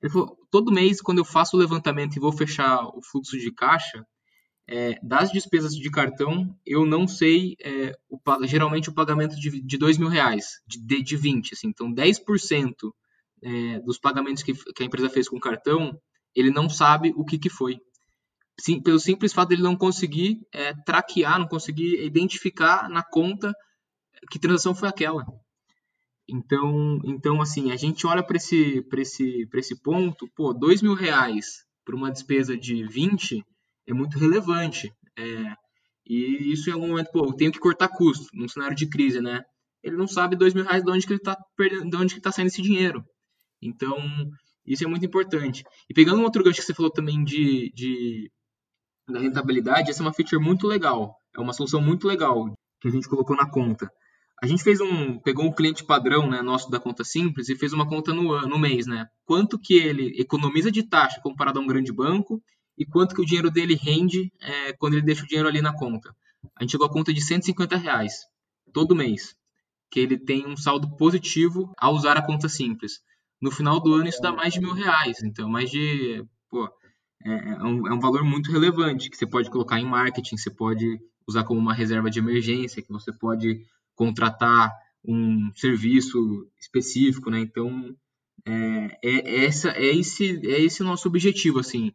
Ele 0.03 0.13
falou, 0.13 0.37
todo 0.51 0.73
mês, 0.73 1.01
quando 1.01 1.19
eu 1.19 1.25
faço 1.25 1.57
o 1.57 1.61
levantamento 1.61 2.17
e 2.17 2.21
vou 2.21 2.33
fechar 2.33 2.85
o 2.85 3.01
fluxo 3.01 3.39
de 3.39 3.53
caixa, 3.53 4.05
é, 4.67 4.99
das 5.01 5.31
despesas 5.31 5.73
de 5.73 5.89
cartão, 5.89 6.53
eu 6.67 6.85
não 6.85 7.07
sei, 7.07 7.55
é, 7.63 7.97
o, 8.09 8.19
geralmente 8.45 8.89
o 8.89 8.93
pagamento 8.93 9.37
de, 9.37 9.63
de 9.63 9.79
dois 9.79 9.99
mil 9.99 10.09
reais, 10.09 10.61
de, 10.67 11.01
de 11.01 11.17
20, 11.17 11.55
assim, 11.55 11.69
então 11.69 11.95
10% 11.95 12.75
é, 13.41 13.79
dos 13.81 13.99
pagamentos 13.99 14.43
que, 14.43 14.53
que, 14.53 14.83
a 14.83 14.87
empresa 14.87 15.09
fez 15.09 15.29
com 15.29 15.39
cartão, 15.39 15.97
ele 16.35 16.51
não 16.51 16.69
sabe 16.69 17.13
o 17.15 17.25
que, 17.25 17.39
que 17.39 17.49
foi. 17.49 17.79
Sim, 18.59 18.83
pelo 18.83 18.99
simples 18.99 19.33
fato 19.33 19.51
de 19.51 19.55
ele 19.55 19.63
não 19.63 19.77
conseguir 19.77 20.41
é, 20.53 20.75
traquear, 20.85 21.39
não 21.39 21.47
conseguir 21.47 22.05
identificar 22.05 22.89
na 22.89 23.03
conta 23.05 23.55
que 24.29 24.41
transação 24.41 24.75
foi 24.75 24.89
aquela. 24.89 25.25
Então, 26.31 26.99
então 27.05 27.41
assim, 27.43 27.73
a 27.73 27.77
gente 27.77 28.07
olha 28.07 28.23
para 28.23 28.37
esse, 28.37 28.87
esse, 28.99 29.49
esse 29.53 29.83
ponto, 29.83 30.29
pô, 30.35 30.53
dois 30.53 30.81
mil 30.83 30.95
reais 30.95 31.65
para 31.85 31.97
uma 31.97 32.11
despesa 32.11 32.57
de 32.57 32.87
20 32.87 33.45
é 33.87 33.93
muito 33.93 34.19
relevante. 34.19 34.93
É, 35.19 35.55
e 36.07 36.53
isso 36.53 36.71
em 36.71 36.73
algum 36.73 36.89
momento, 36.89 37.11
pô, 37.13 37.27
eu 37.27 37.33
tenho 37.33 37.53
que 37.53 37.59
cortar 37.59 37.89
custo 37.89 38.27
num 38.33 38.49
cenário 38.49 38.77
de 38.77 38.89
crise, 38.89 39.21
né? 39.21 39.43
Ele 39.83 39.97
não 39.97 40.07
sabe 40.07 40.37
dois 40.37 40.55
mil 40.55 40.65
reais 40.65 40.85
de 40.85 40.91
onde 40.91 41.07
que 41.07 41.13
ele 41.13 41.21
está 41.21 41.37
perdendo, 41.57 41.91
de 41.91 41.97
onde 41.97 42.15
que 42.15 42.21
está 42.21 42.31
saindo 42.31 42.49
esse 42.49 42.63
dinheiro. 42.63 43.05
Então, 43.63 43.97
isso 44.67 44.85
é 44.85 44.87
muito 44.87 45.05
importante. 45.05 45.65
E 45.89 45.95
pegando 45.95 46.21
um 46.21 46.25
outro 46.25 46.45
gancho 46.45 46.61
que 46.61 46.67
você 46.67 46.75
falou 46.75 46.91
também 46.91 47.25
de, 47.25 47.71
de 47.75 48.31
da 49.09 49.21
rentabilidade, 49.21 49.91
essa 49.91 50.03
é 50.03 50.07
uma 50.07 50.13
feature 50.13 50.43
muito 50.43 50.67
legal. 50.67 51.15
É 51.37 51.41
uma 51.41 51.53
solução 51.53 51.81
muito 51.81 52.07
legal 52.07 52.55
que 52.81 52.89
a 52.89 52.91
gente 52.91 53.09
colocou 53.09 53.37
na 53.37 53.51
conta. 53.51 53.91
A 54.43 54.47
gente 54.47 54.63
fez 54.63 54.81
um, 54.81 55.19
pegou 55.19 55.45
um 55.45 55.53
cliente 55.53 55.85
padrão, 55.85 56.29
né, 56.29 56.41
nosso 56.41 56.71
da 56.71 56.81
conta 56.81 57.05
simples 57.05 57.49
e 57.49 57.57
fez 57.57 57.73
uma 57.75 57.87
conta 57.87 58.15
no, 58.15 58.41
no 58.49 58.59
mês, 58.59 58.87
né? 58.87 59.07
Quanto 59.27 59.59
que 59.59 59.75
ele 59.75 60.19
economiza 60.19 60.71
de 60.71 60.83
taxa 60.83 61.21
comparado 61.21 61.59
a 61.59 61.63
um 61.63 61.67
grande 61.67 61.93
banco 61.93 62.43
e 62.77 62.87
quanto 62.87 63.15
que 63.15 63.21
o 63.21 63.27
dinheiro 63.27 63.51
dele 63.51 63.75
rende 63.75 64.33
é, 64.41 64.73
quando 64.73 64.95
ele 64.95 65.03
deixa 65.03 65.25
o 65.25 65.27
dinheiro 65.27 65.49
ali 65.49 65.61
na 65.61 65.77
conta. 65.77 66.15
A 66.57 66.63
gente 66.63 66.71
chegou 66.71 66.87
a 66.87 66.91
conta 66.91 67.13
de 67.13 67.21
150 67.21 67.77
reais 67.77 68.15
todo 68.73 68.97
mês, 68.97 69.37
que 69.91 70.01
ele 70.01 70.17
tem 70.17 70.47
um 70.47 70.57
saldo 70.57 70.97
positivo 70.97 71.71
ao 71.77 71.95
usar 71.95 72.17
a 72.17 72.25
conta 72.25 72.49
simples. 72.49 73.01
No 73.41 73.51
final 73.51 73.79
do 73.79 73.93
ano 73.93 74.09
isso 74.09 74.23
dá 74.23 74.33
mais 74.33 74.55
de 74.55 74.61
mil 74.61 74.73
reais, 74.73 75.23
então 75.23 75.51
mais 75.51 75.71
de, 75.71 76.25
pô, 76.49 76.67
é, 77.23 77.31
é, 77.31 77.63
um, 77.63 77.87
é 77.87 77.93
um 77.93 78.01
valor 78.01 78.25
muito 78.25 78.51
relevante 78.51 79.11
que 79.11 79.17
você 79.17 79.27
pode 79.27 79.51
colocar 79.51 79.79
em 79.79 79.85
marketing, 79.85 80.39
você 80.39 80.51
pode 80.51 80.99
usar 81.29 81.45
como 81.45 81.61
uma 81.61 81.75
reserva 81.75 82.11
de 82.11 82.19
emergência, 82.19 82.83
que 82.83 82.93
você 82.93 83.13
pode 83.13 83.61
contratar 84.01 84.75
um 85.05 85.53
serviço 85.55 86.51
específico, 86.59 87.29
né? 87.29 87.39
Então, 87.39 87.95
é, 88.47 88.99
é, 89.05 89.45
essa, 89.45 89.73
é, 89.73 89.95
esse, 89.95 90.41
é 90.49 90.59
esse 90.59 90.83
nosso 90.83 91.07
objetivo, 91.07 91.61
assim, 91.61 91.93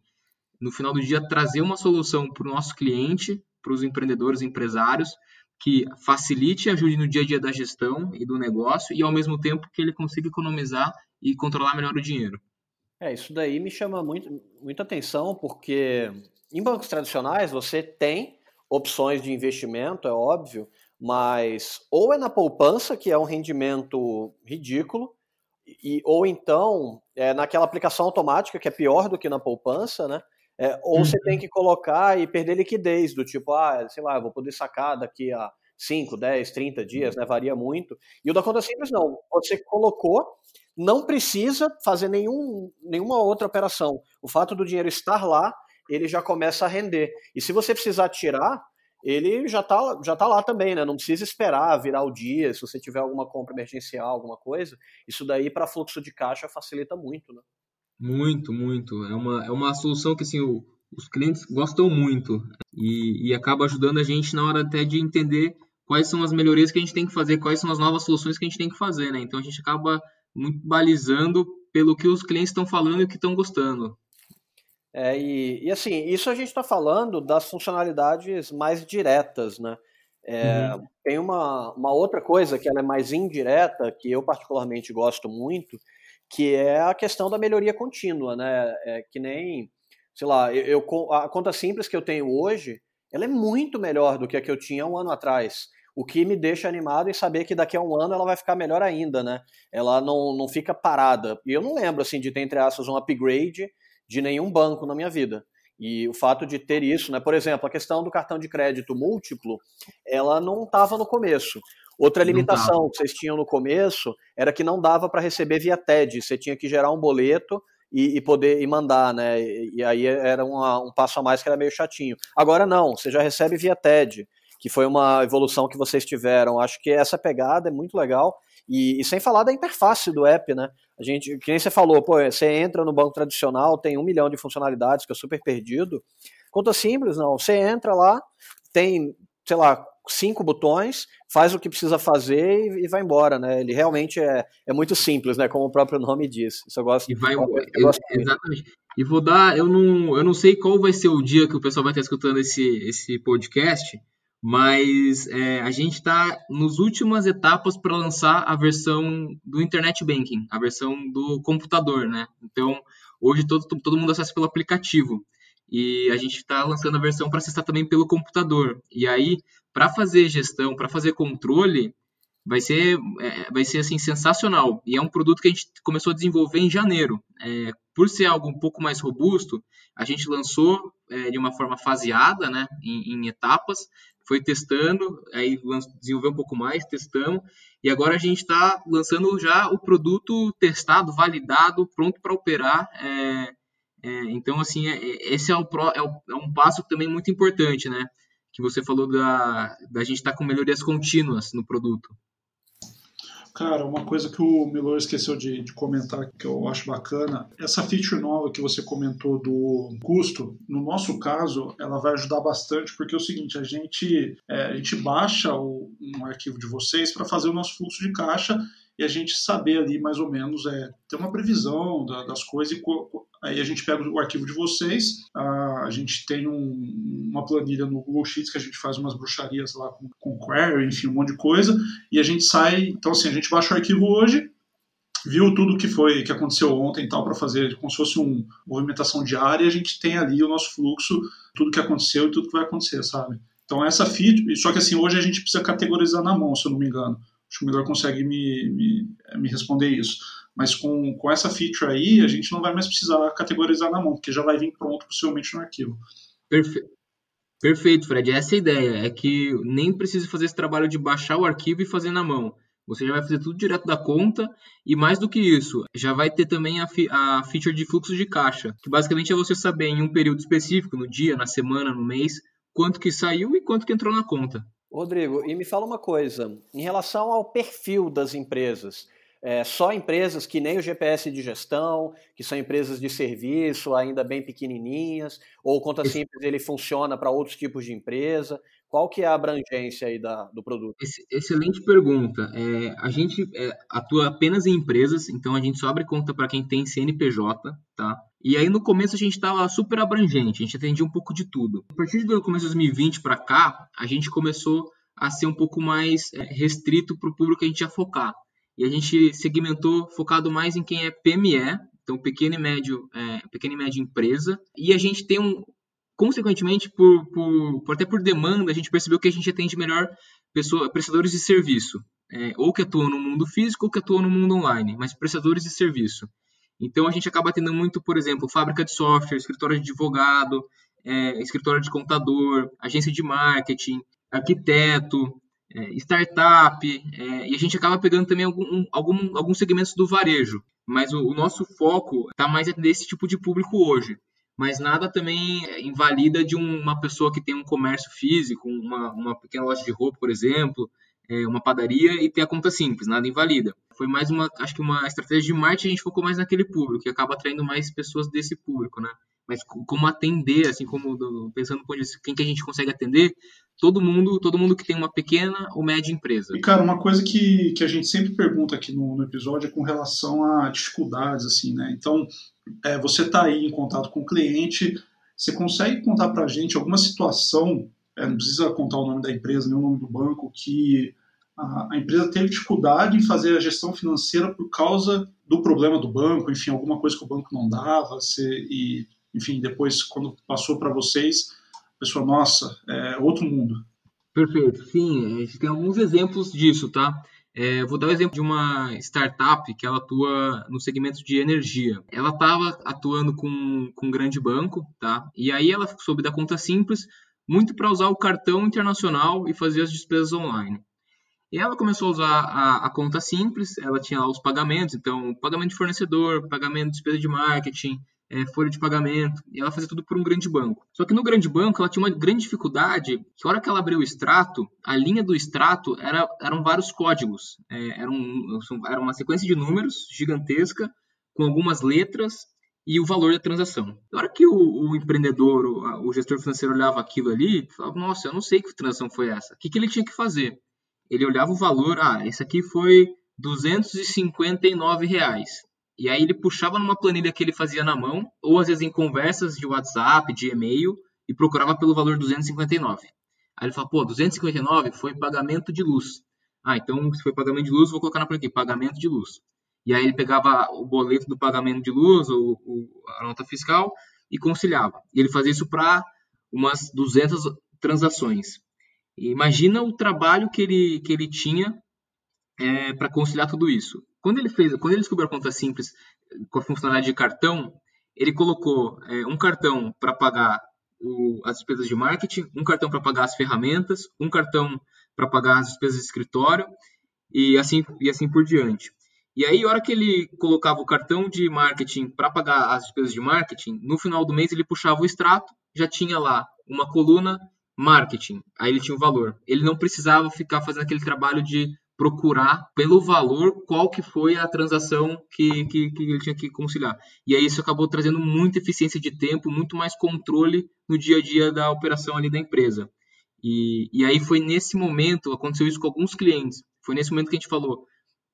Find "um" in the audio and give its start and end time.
23.18-23.26, 94.88-94.98, 97.82-98.02, 102.88-102.96, 116.92-117.00, 120.80-120.92, 133.98-134.04, 175.02-175.10, 178.48-178.60, 186.32-186.36, 196.36-196.52, 216.02-216.26, 226.48-227.30, 231.08-231.14, 270.04-270.12, 301.04-301.10, 305.48-305.54, 315.40-315.64, 347.54-347.64, 398.10-398.14, 404.08-404.12, 420.18-420.24, 428.10-428.60, 479.28-479.38, 482.56-482.64, 484.20-484.30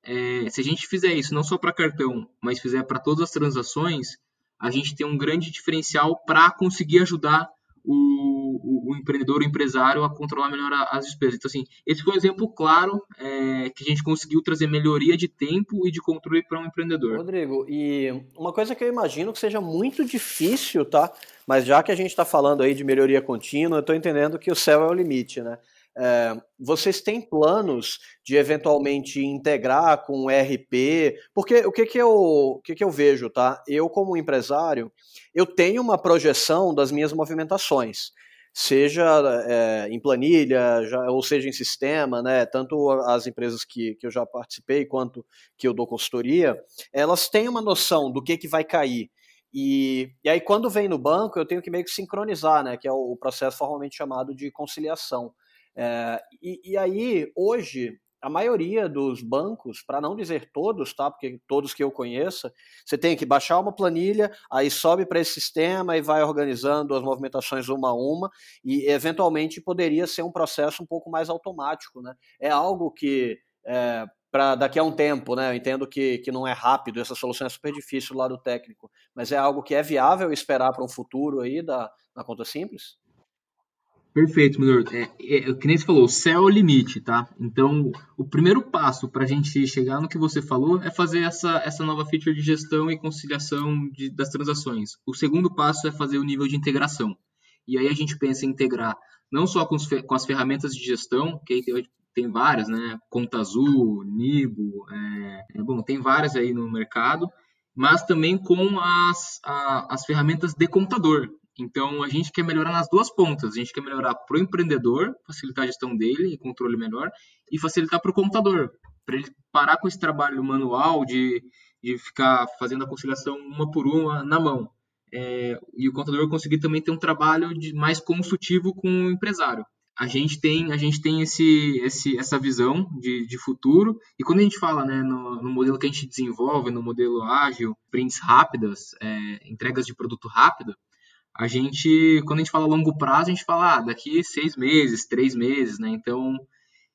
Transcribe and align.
é, 0.04 0.48
se 0.50 0.60
a 0.60 0.64
gente 0.64 0.86
fizer 0.86 1.12
isso 1.14 1.34
não 1.34 1.42
só 1.42 1.56
para 1.56 1.72
cartão, 1.72 2.28
mas 2.40 2.60
fizer 2.60 2.82
para 2.84 2.98
todas 2.98 3.22
as 3.22 3.30
transações, 3.30 4.18
a 4.58 4.70
gente 4.70 4.94
tem 4.94 5.06
um 5.06 5.16
grande 5.16 5.50
diferencial 5.50 6.16
para 6.24 6.50
conseguir 6.50 7.00
ajudar 7.00 7.48
o, 7.84 7.92
o, 7.92 8.92
o, 8.92 8.96
empreendedor, 8.96 9.40
o 9.40 9.44
empresário 9.44 10.04
a 10.04 10.14
controlar 10.14 10.50
melhor 10.50 10.70
as 10.90 11.06
despesas. 11.06 11.34
Então, 11.34 11.48
assim, 11.48 11.64
esse 11.84 12.02
foi 12.02 12.14
um 12.14 12.16
exemplo 12.16 12.48
claro 12.48 13.02
é, 13.18 13.70
que 13.70 13.82
a 13.82 13.86
gente 13.86 14.02
conseguiu 14.02 14.40
trazer 14.42 14.68
melhoria 14.68 15.16
de 15.16 15.26
tempo 15.26 15.86
e 15.86 15.90
de 15.90 16.00
controle 16.00 16.44
para 16.46 16.60
um 16.60 16.66
empreendedor. 16.66 17.18
Rodrigo, 17.18 17.66
e 17.68 18.12
uma 18.36 18.52
coisa 18.52 18.74
que 18.74 18.84
eu 18.84 18.88
imagino 18.88 19.32
que 19.32 19.38
seja 19.38 19.60
muito 19.60 20.04
difícil, 20.04 20.84
tá? 20.84 21.12
Mas 21.46 21.64
já 21.64 21.82
que 21.82 21.90
a 21.90 21.96
gente 21.96 22.10
está 22.10 22.24
falando 22.24 22.62
aí 22.62 22.74
de 22.74 22.84
melhoria 22.84 23.20
contínua, 23.20 23.78
eu 23.78 23.80
estou 23.80 23.96
entendendo 23.96 24.38
que 24.38 24.52
o 24.52 24.56
céu 24.56 24.84
é 24.84 24.88
o 24.88 24.94
limite, 24.94 25.40
né? 25.40 25.58
É, 25.96 26.34
vocês 26.58 27.00
têm 27.00 27.20
planos 27.20 27.98
de 28.24 28.36
eventualmente 28.36 29.22
integrar 29.24 30.04
com 30.04 30.24
o 30.24 30.30
ERP? 30.30 31.16
Porque 31.34 31.66
o 31.66 31.72
que, 31.72 31.86
que, 31.86 31.98
eu, 31.98 32.10
o 32.10 32.60
que, 32.62 32.74
que 32.74 32.84
eu 32.84 32.90
vejo, 32.90 33.28
tá? 33.28 33.62
Eu, 33.68 33.88
como 33.90 34.16
empresário, 34.16 34.90
eu 35.34 35.44
tenho 35.46 35.82
uma 35.82 36.00
projeção 36.00 36.74
das 36.74 36.90
minhas 36.90 37.12
movimentações, 37.12 38.12
seja 38.54 39.04
é, 39.46 39.88
em 39.90 40.00
planilha, 40.00 40.82
já, 40.84 41.10
ou 41.10 41.22
seja 41.22 41.48
em 41.48 41.52
sistema, 41.52 42.22
né? 42.22 42.46
Tanto 42.46 42.90
as 42.90 43.26
empresas 43.26 43.64
que, 43.64 43.94
que 43.96 44.06
eu 44.06 44.10
já 44.10 44.24
participei 44.24 44.86
quanto 44.86 45.24
que 45.58 45.68
eu 45.68 45.74
dou 45.74 45.86
consultoria, 45.86 46.58
elas 46.92 47.28
têm 47.28 47.48
uma 47.48 47.62
noção 47.62 48.10
do 48.10 48.22
que, 48.22 48.38
que 48.38 48.48
vai 48.48 48.64
cair. 48.64 49.10
E, 49.54 50.10
e 50.24 50.30
aí, 50.30 50.40
quando 50.40 50.70
vem 50.70 50.88
no 50.88 50.98
banco, 50.98 51.38
eu 51.38 51.44
tenho 51.44 51.60
que 51.60 51.70
meio 51.70 51.84
que 51.84 51.90
sincronizar, 51.90 52.64
né? 52.64 52.76
Que 52.78 52.88
é 52.88 52.92
o 52.92 53.16
processo 53.18 53.58
formalmente 53.58 53.96
chamado 53.96 54.34
de 54.34 54.50
conciliação. 54.50 55.34
É, 55.76 56.22
e, 56.42 56.72
e, 56.72 56.76
aí, 56.76 57.30
hoje, 57.34 57.98
a 58.20 58.30
maioria 58.30 58.88
dos 58.88 59.20
bancos, 59.20 59.82
para 59.82 60.00
não 60.00 60.14
dizer 60.14 60.50
todos, 60.52 60.94
tá? 60.94 61.10
Porque 61.10 61.40
todos 61.48 61.74
que 61.74 61.82
eu 61.82 61.90
conheça, 61.90 62.52
você 62.86 62.96
tem 62.96 63.16
que 63.16 63.26
baixar 63.26 63.58
uma 63.58 63.74
planilha, 63.74 64.30
aí 64.50 64.70
sobe 64.70 65.04
para 65.04 65.20
esse 65.20 65.34
sistema 65.34 65.96
e 65.96 66.02
vai 66.02 66.22
organizando 66.22 66.94
as 66.94 67.02
movimentações 67.02 67.68
uma 67.68 67.88
a 67.90 67.94
uma, 67.94 68.30
e 68.64 68.86
eventualmente 68.86 69.60
poderia 69.60 70.06
ser 70.06 70.22
um 70.22 70.30
processo 70.30 70.82
um 70.82 70.86
pouco 70.86 71.10
mais 71.10 71.28
automático, 71.28 72.00
né? 72.00 72.14
É 72.40 72.50
algo 72.50 72.90
que 72.92 73.38
é, 73.66 74.06
para 74.30 74.54
daqui 74.54 74.78
a 74.78 74.84
um 74.84 74.92
tempo, 74.92 75.34
né? 75.34 75.50
Eu 75.50 75.54
entendo 75.54 75.86
que, 75.86 76.18
que 76.18 76.32
não 76.32 76.46
é 76.46 76.52
rápido, 76.52 77.00
essa 77.00 77.14
solução 77.14 77.46
é 77.46 77.50
super 77.50 77.72
difícil 77.72 78.14
do 78.14 78.18
lado 78.18 78.38
técnico, 78.38 78.90
mas 79.14 79.32
é 79.32 79.36
algo 79.36 79.62
que 79.62 79.74
é 79.74 79.82
viável 79.82 80.32
esperar 80.32 80.72
para 80.72 80.84
um 80.84 80.88
futuro 80.88 81.40
aí 81.40 81.60
da, 81.60 81.90
na 82.16 82.22
conta 82.24 82.44
simples? 82.44 82.96
Perfeito, 84.14 84.60
Minor. 84.60 84.84
É, 84.92 85.10
é, 85.20 85.50
é, 85.50 85.54
que 85.54 85.66
nem 85.66 85.76
você 85.76 85.86
falou, 85.86 86.04
o 86.04 86.08
céu 86.08 86.42
é 86.42 86.44
o 86.44 86.48
limite, 86.48 87.00
tá? 87.00 87.28
Então, 87.40 87.90
o 88.16 88.28
primeiro 88.28 88.62
passo 88.70 89.08
para 89.08 89.24
a 89.24 89.26
gente 89.26 89.66
chegar 89.66 90.00
no 90.00 90.08
que 90.08 90.18
você 90.18 90.42
falou 90.42 90.82
é 90.82 90.90
fazer 90.90 91.20
essa, 91.20 91.62
essa 91.64 91.84
nova 91.84 92.04
feature 92.04 92.34
de 92.34 92.42
gestão 92.42 92.90
e 92.90 92.98
conciliação 92.98 93.88
de, 93.90 94.10
das 94.10 94.28
transações. 94.28 94.90
O 95.06 95.14
segundo 95.14 95.54
passo 95.54 95.88
é 95.88 95.92
fazer 95.92 96.18
o 96.18 96.24
nível 96.24 96.46
de 96.46 96.56
integração. 96.56 97.16
E 97.66 97.78
aí 97.78 97.88
a 97.88 97.94
gente 97.94 98.18
pensa 98.18 98.44
em 98.44 98.50
integrar 98.50 98.94
não 99.32 99.46
só 99.46 99.64
com, 99.64 99.76
os, 99.76 99.88
com 99.88 100.14
as 100.14 100.26
ferramentas 100.26 100.74
de 100.74 100.84
gestão, 100.84 101.40
que 101.46 101.54
aí 101.54 101.62
tem, 101.64 101.88
tem 102.14 102.30
várias, 102.30 102.68
né? 102.68 102.98
Conta 103.08 103.38
Azul, 103.38 104.04
Nibo, 104.04 104.86
é, 104.90 105.44
é, 105.54 105.62
bom, 105.62 105.82
tem 105.82 105.98
várias 105.98 106.36
aí 106.36 106.52
no 106.52 106.70
mercado, 106.70 107.26
mas 107.74 108.02
também 108.02 108.36
com 108.36 108.78
as, 108.78 109.40
a, 109.42 109.94
as 109.94 110.04
ferramentas 110.04 110.52
de 110.52 110.68
computador. 110.68 111.30
Então, 111.62 112.02
a 112.02 112.08
gente 112.08 112.32
quer 112.32 112.42
melhorar 112.42 112.72
nas 112.72 112.88
duas 112.90 113.08
pontas. 113.08 113.52
A 113.52 113.56
gente 113.56 113.72
quer 113.72 113.80
melhorar 113.80 114.14
para 114.14 114.36
o 114.36 114.40
empreendedor, 114.40 115.14
facilitar 115.26 115.64
a 115.64 115.66
gestão 115.66 115.96
dele 115.96 116.34
e 116.34 116.38
controle 116.38 116.76
melhor, 116.76 117.10
e 117.50 117.58
facilitar 117.58 118.00
para 118.00 118.10
o 118.10 118.14
computador, 118.14 118.72
para 119.06 119.16
ele 119.16 119.30
parar 119.52 119.76
com 119.76 119.86
esse 119.86 119.98
trabalho 119.98 120.42
manual 120.42 121.04
de, 121.04 121.42
de 121.82 121.96
ficar 121.98 122.46
fazendo 122.58 122.84
a 122.84 122.88
conciliação 122.88 123.36
uma 123.36 123.70
por 123.70 123.86
uma 123.86 124.24
na 124.24 124.40
mão. 124.40 124.68
É, 125.14 125.58
e 125.76 125.88
o 125.88 125.92
contador 125.92 126.28
conseguir 126.28 126.58
também 126.58 126.80
ter 126.80 126.90
um 126.90 126.98
trabalho 126.98 127.52
de, 127.52 127.74
mais 127.74 128.00
consultivo 128.00 128.74
com 128.74 128.88
o 128.88 129.10
empresário. 129.10 129.64
a 129.98 130.06
gente 130.06 130.40
tem, 130.40 130.72
a 130.72 130.76
gente 130.78 131.02
tem 131.02 131.20
esse, 131.20 131.78
esse, 131.84 132.16
essa 132.16 132.38
visão 132.38 132.88
de, 132.98 133.26
de 133.26 133.38
futuro. 133.38 133.98
E 134.18 134.24
quando 134.24 134.40
a 134.40 134.42
gente 134.42 134.58
fala 134.58 134.84
né, 134.86 135.02
no, 135.02 135.42
no 135.42 135.50
modelo 135.50 135.78
que 135.78 135.86
a 135.86 135.90
gente 135.90 136.08
desenvolve, 136.08 136.70
no 136.70 136.82
modelo 136.82 137.22
ágil, 137.22 137.76
prints 137.90 138.18
rápidas, 138.18 138.94
é, 139.02 139.50
entregas 139.50 139.84
de 139.84 139.94
produto 139.94 140.28
rápido, 140.28 140.74
a 141.34 141.46
gente, 141.46 142.22
quando 142.26 142.40
a 142.40 142.42
gente 142.42 142.50
fala 142.50 142.66
longo 142.66 142.96
prazo, 142.96 143.30
a 143.30 143.34
gente 143.34 143.44
fala 143.44 143.76
ah, 143.76 143.80
daqui 143.80 144.22
seis 144.22 144.56
meses, 144.56 145.06
três 145.06 145.34
meses, 145.34 145.78
né? 145.78 145.88
Então, 145.88 146.38